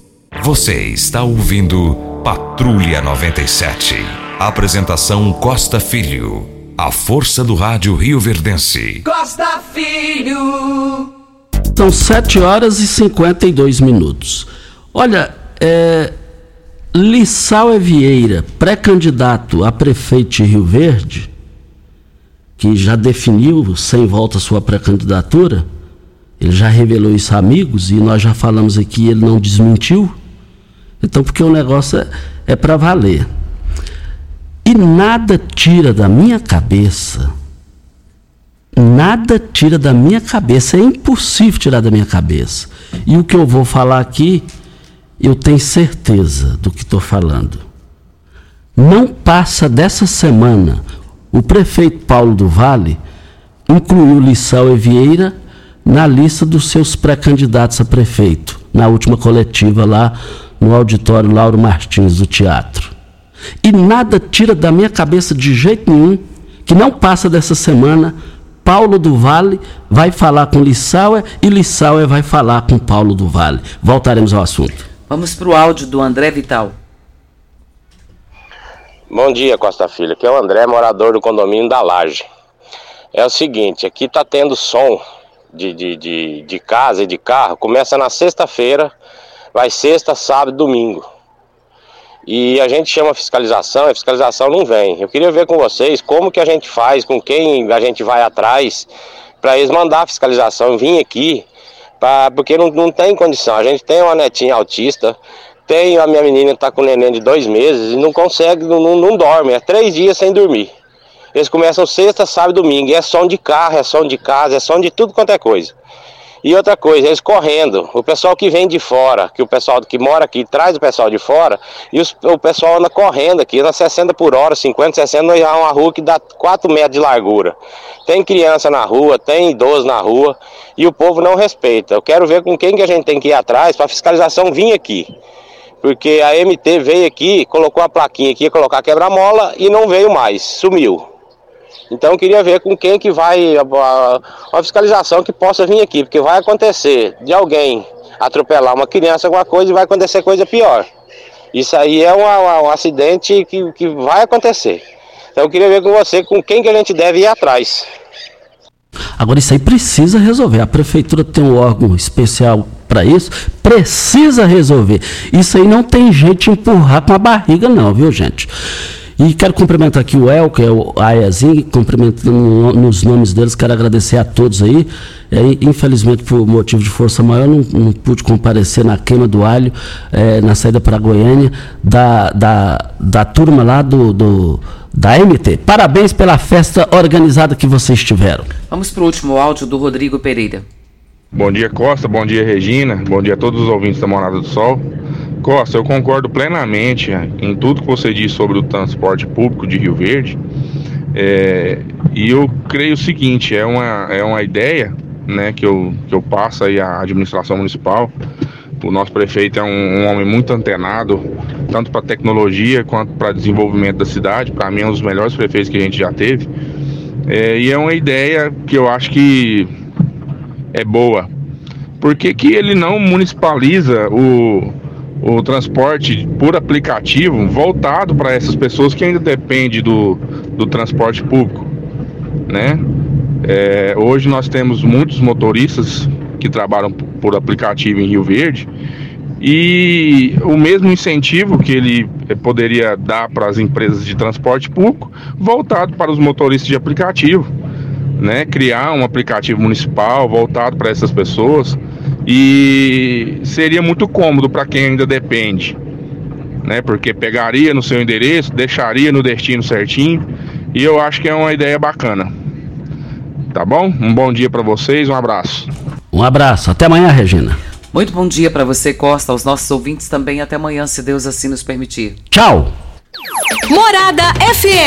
Você 0.39 0.85
está 0.85 1.21
ouvindo 1.21 1.93
Patrulha 2.23 2.99
97. 3.01 3.95
Apresentação 4.39 5.31
Costa 5.33 5.79
Filho. 5.79 6.49
A 6.75 6.89
força 6.89 7.43
do 7.43 7.53
rádio 7.53 7.95
Rio 7.95 8.19
Verdense. 8.19 9.03
Costa 9.05 9.61
Filho. 9.71 11.13
São 11.77 11.91
7 11.91 12.39
horas 12.39 12.79
e 12.79 12.87
52 12.87 13.81
minutos. 13.81 14.47
Olha, 14.91 15.35
é, 15.59 16.11
Lissau 16.95 17.77
Vieira, 17.77 18.43
pré-candidato 18.57 19.63
a 19.63 19.71
prefeito 19.71 20.37
de 20.37 20.43
Rio 20.43 20.63
Verde, 20.63 21.29
que 22.57 22.75
já 22.75 22.95
definiu 22.95 23.75
sem 23.75 24.07
volta 24.07 24.39
sua 24.39 24.59
pré-candidatura, 24.59 25.67
ele 26.39 26.51
já 26.51 26.67
revelou 26.67 27.13
isso 27.13 27.35
a 27.35 27.37
amigos 27.37 27.91
e 27.91 27.95
nós 27.95 28.21
já 28.21 28.33
falamos 28.33 28.75
aqui, 28.77 29.07
ele 29.07 29.23
não 29.23 29.39
desmentiu. 29.39 30.11
Então, 31.03 31.23
porque 31.23 31.43
o 31.43 31.51
negócio 31.51 31.99
é, 31.99 32.07
é 32.47 32.55
para 32.55 32.77
valer. 32.77 33.27
E 34.63 34.73
nada 34.73 35.37
tira 35.37 35.93
da 35.93 36.07
minha 36.07 36.39
cabeça, 36.39 37.31
nada 38.77 39.39
tira 39.39 39.77
da 39.77 39.93
minha 39.93 40.21
cabeça, 40.21 40.77
é 40.77 40.79
impossível 40.79 41.59
tirar 41.59 41.81
da 41.81 41.91
minha 41.91 42.05
cabeça. 42.05 42.67
E 43.05 43.17
o 43.17 43.23
que 43.23 43.35
eu 43.35 43.45
vou 43.45 43.65
falar 43.65 43.99
aqui, 43.99 44.43
eu 45.19 45.35
tenho 45.35 45.59
certeza 45.59 46.57
do 46.61 46.71
que 46.71 46.83
estou 46.83 46.99
falando. 46.99 47.59
Não 48.77 49.07
passa 49.07 49.67
dessa 49.67 50.05
semana, 50.05 50.83
o 51.31 51.41
prefeito 51.41 52.05
Paulo 52.05 52.35
do 52.35 52.47
Vale 52.47 52.97
incluiu 53.67 54.19
Lissau 54.19 54.73
e 54.73 54.77
Vieira 54.77 55.35
na 55.83 56.05
lista 56.05 56.45
dos 56.45 56.69
seus 56.69 56.95
pré-candidatos 56.95 57.81
a 57.81 57.85
prefeito, 57.85 58.59
na 58.73 58.87
última 58.87 59.17
coletiva 59.17 59.85
lá 59.85 60.13
no 60.61 60.75
auditório 60.75 61.33
Lauro 61.33 61.57
Martins 61.57 62.17
do 62.17 62.27
teatro. 62.27 62.91
E 63.63 63.71
nada 63.71 64.19
tira 64.19 64.53
da 64.53 64.71
minha 64.71 64.89
cabeça 64.89 65.33
de 65.33 65.55
jeito 65.55 65.91
nenhum 65.91 66.19
que 66.63 66.75
não 66.75 66.91
passa 66.91 67.27
dessa 67.27 67.55
semana. 67.55 68.15
Paulo 68.63 68.99
do 68.99 69.17
Vale 69.17 69.59
vai 69.89 70.11
falar 70.11 70.45
com 70.45 70.59
Lissauer 70.61 71.23
e 71.41 71.49
Lissauer 71.49 72.07
vai 72.07 72.21
falar 72.21 72.61
com 72.67 72.77
Paulo 72.77 73.15
do 73.15 73.27
Vale. 73.27 73.59
Voltaremos 73.81 74.35
ao 74.35 74.43
assunto. 74.43 74.85
Vamos 75.09 75.33
para 75.33 75.49
o 75.49 75.55
áudio 75.55 75.87
do 75.87 75.99
André 75.99 76.29
Vital. 76.29 76.71
Bom 79.09 79.33
dia, 79.33 79.57
Costa 79.57 79.89
Filho. 79.89 80.13
Aqui 80.13 80.25
é 80.25 80.31
o 80.31 80.37
André, 80.37 80.65
morador 80.67 81.11
do 81.11 81.19
condomínio 81.19 81.67
da 81.67 81.81
Laje. 81.81 82.23
É 83.11 83.25
o 83.25 83.29
seguinte, 83.29 83.85
aqui 83.85 84.07
tá 84.07 84.23
tendo 84.23 84.55
som 84.55 85.01
de, 85.53 85.73
de, 85.73 85.97
de, 85.97 86.41
de 86.43 86.59
casa 86.59 87.03
e 87.03 87.07
de 87.07 87.17
carro. 87.17 87.57
Começa 87.57 87.97
na 87.97 88.09
sexta-feira 88.09 88.91
vai 89.53 89.69
sexta, 89.69 90.15
sábado, 90.15 90.57
domingo. 90.57 91.05
E 92.25 92.61
a 92.61 92.67
gente 92.67 92.89
chama 92.89 93.13
fiscalização, 93.13 93.87
a 93.87 93.93
fiscalização 93.93 94.49
não 94.49 94.63
vem. 94.63 95.01
Eu 95.01 95.09
queria 95.09 95.31
ver 95.31 95.45
com 95.47 95.57
vocês 95.57 96.01
como 96.01 96.31
que 96.31 96.39
a 96.39 96.45
gente 96.45 96.69
faz, 96.69 97.03
com 97.03 97.19
quem 97.21 97.71
a 97.71 97.79
gente 97.79 98.03
vai 98.03 98.21
atrás, 98.21 98.87
para 99.41 99.57
eles 99.57 99.71
mandar 99.71 100.01
a 100.01 100.07
fiscalização 100.07 100.77
vir 100.77 100.99
aqui, 100.99 101.43
pra, 101.99 102.29
porque 102.31 102.57
não, 102.57 102.69
não 102.69 102.91
tem 102.91 103.15
condição. 103.15 103.55
A 103.55 103.63
gente 103.63 103.83
tem 103.83 104.01
uma 104.03 104.13
netinha 104.13 104.53
autista, 104.53 105.17
tem 105.65 105.97
a 105.97 106.05
minha 106.05 106.21
menina 106.21 106.51
está 106.51 106.71
com 106.71 106.81
um 106.81 106.85
neném 106.85 107.11
de 107.11 107.19
dois 107.19 107.47
meses 107.47 107.93
e 107.93 107.95
não 107.95 108.13
consegue, 108.13 108.65
não, 108.65 108.79
não, 108.79 108.95
não 108.95 109.17
dorme, 109.17 109.53
é 109.53 109.59
três 109.59 109.93
dias 109.93 110.17
sem 110.17 110.31
dormir. 110.31 110.71
Eles 111.33 111.49
começam 111.49 111.85
sexta, 111.85 112.25
sábado 112.25 112.59
e 112.59 112.61
domingo. 112.61 112.89
E 112.89 112.93
é 112.93 113.01
som 113.01 113.25
de 113.25 113.37
carro, 113.37 113.77
é 113.77 113.83
som 113.83 114.05
de 114.05 114.17
casa, 114.17 114.57
é 114.57 114.59
som 114.59 114.79
de 114.79 114.91
tudo 114.91 115.13
quanto 115.13 115.31
é 115.31 115.37
coisa. 115.37 115.73
E 116.43 116.55
outra 116.55 116.75
coisa, 116.75 117.07
eles 117.07 117.19
correndo. 117.19 117.87
O 117.93 118.03
pessoal 118.03 118.35
que 118.35 118.49
vem 118.49 118.67
de 118.67 118.79
fora, 118.79 119.29
que 119.33 119.43
o 119.43 119.47
pessoal 119.47 119.79
que 119.81 119.99
mora 119.99 120.25
aqui 120.25 120.43
traz 120.43 120.75
o 120.75 120.79
pessoal 120.79 121.09
de 121.09 121.19
fora, 121.19 121.59
e 121.93 122.01
os, 122.01 122.15
o 122.23 122.37
pessoal 122.37 122.77
anda 122.77 122.89
correndo 122.89 123.41
aqui, 123.41 123.59
anda 123.59 123.71
60 123.71 124.13
por 124.13 124.33
hora, 124.33 124.55
50, 124.55 124.95
60, 124.95 125.37
é 125.37 125.47
uma 125.47 125.71
rua 125.71 125.93
que 125.93 126.01
dá 126.01 126.19
4 126.19 126.71
metros 126.71 126.93
de 126.93 126.99
largura. 126.99 127.55
Tem 128.07 128.23
criança 128.23 128.71
na 128.71 128.83
rua, 128.83 129.19
tem 129.19 129.51
idoso 129.51 129.85
na 129.85 130.01
rua, 130.01 130.35
e 130.75 130.87
o 130.87 130.91
povo 130.91 131.21
não 131.21 131.35
respeita. 131.35 131.93
Eu 131.93 132.01
quero 132.01 132.25
ver 132.25 132.41
com 132.41 132.57
quem 132.57 132.75
que 132.75 132.81
a 132.81 132.87
gente 132.87 133.05
tem 133.05 133.19
que 133.19 133.27
ir 133.27 133.33
atrás 133.33 133.75
para 133.75 133.85
a 133.85 133.89
fiscalização 133.89 134.51
vir 134.51 134.73
aqui. 134.73 135.07
Porque 135.79 136.21
a 136.23 136.33
MT 136.45 136.79
veio 136.79 137.07
aqui, 137.07 137.45
colocou 137.45 137.83
a 137.83 137.89
plaquinha 137.89 138.31
aqui, 138.31 138.49
colocar 138.49 138.81
quebra-mola 138.81 139.53
e 139.57 139.69
não 139.69 139.87
veio 139.87 140.11
mais, 140.11 140.41
sumiu. 140.41 141.10
Então 141.89 142.17
queria 142.17 142.43
ver 142.43 142.59
com 142.61 142.75
quem 142.75 142.97
que 142.97 143.11
vai 143.11 143.57
a, 143.57 144.61
fiscalização 144.61 145.23
que 145.23 145.33
possa 145.33 145.65
vir 145.67 145.81
aqui, 145.81 146.03
porque 146.03 146.21
vai 146.21 146.39
acontecer 146.39 147.17
de 147.21 147.33
alguém 147.33 147.85
atropelar 148.19 148.73
uma 148.73 148.87
criança, 148.87 149.27
alguma 149.27 149.43
coisa, 149.43 149.71
e 149.71 149.73
vai 149.73 149.83
acontecer 149.83 150.21
coisa 150.21 150.45
pior. 150.45 150.85
Isso 151.53 151.75
aí 151.75 152.03
é 152.03 152.13
um 152.13 152.69
acidente 152.69 153.45
que, 153.45 153.71
que 153.73 153.87
vai 153.89 154.21
acontecer. 154.21 154.81
Então 155.31 155.43
eu 155.43 155.49
queria 155.49 155.67
ver 155.67 155.81
com 155.81 155.91
você 155.91 156.23
com 156.23 156.41
quem 156.41 156.63
que 156.63 156.69
a 156.69 156.73
gente 156.73 156.93
deve 156.93 157.19
ir 157.19 157.27
atrás. 157.27 157.85
Agora 159.17 159.39
isso 159.39 159.53
aí 159.53 159.59
precisa 159.59 160.17
resolver. 160.17 160.61
A 160.61 160.67
prefeitura 160.67 161.23
tem 161.23 161.43
um 161.43 161.57
órgão 161.57 161.95
especial 161.95 162.67
para 162.87 163.05
isso, 163.05 163.31
precisa 163.63 164.45
resolver. 164.45 165.01
Isso 165.31 165.57
aí 165.57 165.65
não 165.65 165.83
tem 165.83 166.11
jeito 166.11 166.43
de 166.43 166.49
empurrar 166.51 167.01
com 167.01 167.13
a 167.13 167.17
barriga, 167.17 167.69
não, 167.69 167.93
viu, 167.93 168.11
gente? 168.11 168.47
E 169.23 169.35
quero 169.35 169.53
cumprimentar 169.53 170.01
aqui 170.01 170.17
o 170.17 170.31
El, 170.31 170.49
que 170.49 170.63
é 170.63 170.71
o 170.71 170.93
Ayazinho, 170.97 171.63
cumprimentando 171.65 172.73
nos 172.73 173.03
nomes 173.03 173.33
deles, 173.33 173.53
quero 173.53 173.71
agradecer 173.71 174.17
a 174.17 174.23
todos 174.23 174.63
aí. 174.63 174.87
É, 175.29 175.39
infelizmente, 175.61 176.23
por 176.23 176.43
motivo 176.47 176.81
de 176.81 176.89
força 176.89 177.21
maior, 177.21 177.47
não, 177.47 177.59
não 177.71 177.91
pude 177.91 178.23
comparecer 178.23 178.83
na 178.83 178.97
queima 178.97 179.27
do 179.27 179.43
alho, 179.43 179.71
é, 180.11 180.41
na 180.41 180.55
saída 180.55 180.81
para 180.81 180.97
Goiânia, 180.97 181.51
da, 181.83 182.31
da, 182.31 182.93
da 182.99 183.23
turma 183.23 183.61
lá 183.61 183.83
do, 183.83 184.11
do, 184.11 184.59
da 184.91 185.19
MT. 185.19 185.57
Parabéns 185.67 186.11
pela 186.11 186.39
festa 186.39 186.89
organizada 186.91 187.55
que 187.55 187.67
vocês 187.67 188.03
tiveram. 188.03 188.43
Vamos 188.71 188.89
para 188.89 189.03
o 189.03 189.05
último 189.05 189.37
áudio 189.37 189.67
do 189.67 189.77
Rodrigo 189.77 190.17
Pereira. 190.17 190.63
Bom 191.31 191.51
dia, 191.51 191.69
Costa. 191.69 192.07
Bom 192.07 192.25
dia, 192.25 192.43
Regina. 192.43 192.95
Bom 192.95 193.21
dia 193.21 193.35
a 193.35 193.37
todos 193.37 193.61
os 193.61 193.69
ouvintes 193.69 194.01
da 194.01 194.07
Morada 194.07 194.41
do 194.41 194.47
Sol. 194.47 194.81
Costa, 195.41 195.77
eu 195.77 195.83
concordo 195.83 196.29
plenamente 196.29 197.11
em 197.39 197.55
tudo 197.55 197.81
que 197.81 197.87
você 197.87 198.13
disse 198.13 198.35
sobre 198.35 198.57
o 198.57 198.63
transporte 198.63 199.25
público 199.27 199.67
de 199.67 199.77
Rio 199.77 199.95
Verde. 199.95 200.37
É, 201.13 201.79
e 202.13 202.29
eu 202.29 202.49
creio 202.69 202.93
o 202.93 202.97
seguinte, 202.97 203.55
é 203.55 203.65
uma, 203.65 204.07
é 204.09 204.23
uma 204.23 204.41
ideia 204.41 204.95
né, 205.27 205.51
que, 205.51 205.65
eu, 205.65 205.93
que 206.07 206.13
eu 206.13 206.21
passo 206.21 206.63
aí 206.63 206.79
à 206.79 207.01
administração 207.01 207.57
municipal. 207.57 208.11
O 208.83 208.91
nosso 208.91 209.11
prefeito 209.11 209.59
é 209.59 209.63
um, 209.63 209.99
um 209.99 210.07
homem 210.07 210.25
muito 210.25 210.51
antenado, 210.53 211.19
tanto 211.71 211.91
para 211.91 212.01
tecnologia 212.01 212.83
quanto 212.83 213.13
para 213.13 213.31
desenvolvimento 213.31 213.97
da 213.97 214.05
cidade. 214.05 214.51
Para 214.51 214.71
mim, 214.71 214.81
é 214.81 214.87
um 214.87 214.91
dos 214.91 215.01
melhores 215.01 215.35
prefeitos 215.35 215.69
que 215.69 215.77
a 215.77 215.81
gente 215.81 215.97
já 215.97 216.11
teve. 216.11 216.47
É, 217.27 217.59
e 217.59 217.71
é 217.71 217.77
uma 217.77 217.93
ideia 217.93 218.51
que 218.65 218.77
eu 218.77 218.89
acho 218.89 219.11
que 219.11 219.67
é 220.73 220.83
boa. 220.83 221.29
Por 221.99 222.15
que, 222.15 222.33
que 222.33 222.53
ele 222.53 222.73
não 222.73 222.99
municipaliza 222.99 224.07
o, 224.09 224.73
o 225.21 225.41
transporte 225.43 226.27
por 226.39 226.55
aplicativo 226.55 227.47
voltado 227.47 228.15
para 228.15 228.33
essas 228.33 228.55
pessoas 228.55 228.93
que 228.93 229.03
ainda 229.03 229.19
dependem 229.19 229.81
do, 229.81 230.15
do 230.57 230.65
transporte 230.65 231.23
público, 231.23 231.65
né? 232.47 232.79
É, 233.43 233.95
hoje 233.97 234.27
nós 234.27 234.47
temos 234.47 234.83
muitos 234.83 235.19
motoristas 235.19 236.09
que 236.39 236.49
trabalham 236.49 236.91
por 236.91 237.35
aplicativo 237.35 237.99
em 237.99 238.07
Rio 238.07 238.23
Verde 238.23 238.67
e 239.39 240.35
o 240.43 240.55
mesmo 240.55 240.91
incentivo 240.91 241.57
que 241.57 241.71
ele 241.71 242.09
eh, 242.29 242.35
poderia 242.35 242.95
dar 242.95 243.27
para 243.29 243.47
as 243.47 243.57
empresas 243.57 244.05
de 244.05 244.15
transporte 244.15 244.69
público 244.69 245.11
voltado 245.35 245.93
para 245.93 246.11
os 246.11 246.19
motoristas 246.19 246.67
de 246.67 246.75
aplicativo, 246.75 247.51
né? 248.19 248.45
Criar 248.45 248.93
um 248.93 249.03
aplicativo 249.03 249.59
municipal 249.59 250.29
voltado 250.29 250.77
para 250.77 250.91
essas 250.91 251.11
pessoas 251.11 251.77
e 252.25 253.41
seria 253.43 253.81
muito 253.81 254.07
cômodo 254.07 254.49
para 254.49 254.65
quem 254.65 254.85
ainda 254.85 255.05
depende, 255.05 255.77
né? 256.63 256.81
Porque 256.81 257.13
pegaria 257.13 257.73
no 257.73 257.81
seu 257.81 258.01
endereço, 258.01 258.53
deixaria 258.53 259.11
no 259.11 259.23
destino 259.23 259.63
certinho, 259.63 260.25
e 260.73 260.83
eu 260.83 260.99
acho 260.99 261.21
que 261.21 261.29
é 261.29 261.33
uma 261.33 261.51
ideia 261.53 261.77
bacana. 261.77 262.31
Tá 263.53 263.65
bom? 263.65 263.87
Um 263.87 264.13
bom 264.13 264.31
dia 264.31 264.49
para 264.49 264.61
vocês, 264.61 265.09
um 265.09 265.15
abraço. 265.15 265.67
Um 266.11 266.23
abraço, 266.23 266.71
até 266.71 266.85
amanhã, 266.85 267.07
Regina. 267.09 267.57
Muito 267.93 268.13
bom 268.13 268.25
dia 268.25 268.49
para 268.49 268.63
você, 268.63 268.93
Costa, 268.93 269.33
aos 269.33 269.43
nossos 269.43 269.69
ouvintes 269.69 270.07
também. 270.07 270.39
Até 270.39 270.55
amanhã, 270.55 270.87
se 270.87 271.01
Deus 271.03 271.25
assim 271.25 271.49
nos 271.49 271.61
permitir. 271.61 272.15
Tchau. 272.29 272.71
Morada 273.69 274.33
FM. 274.53 274.81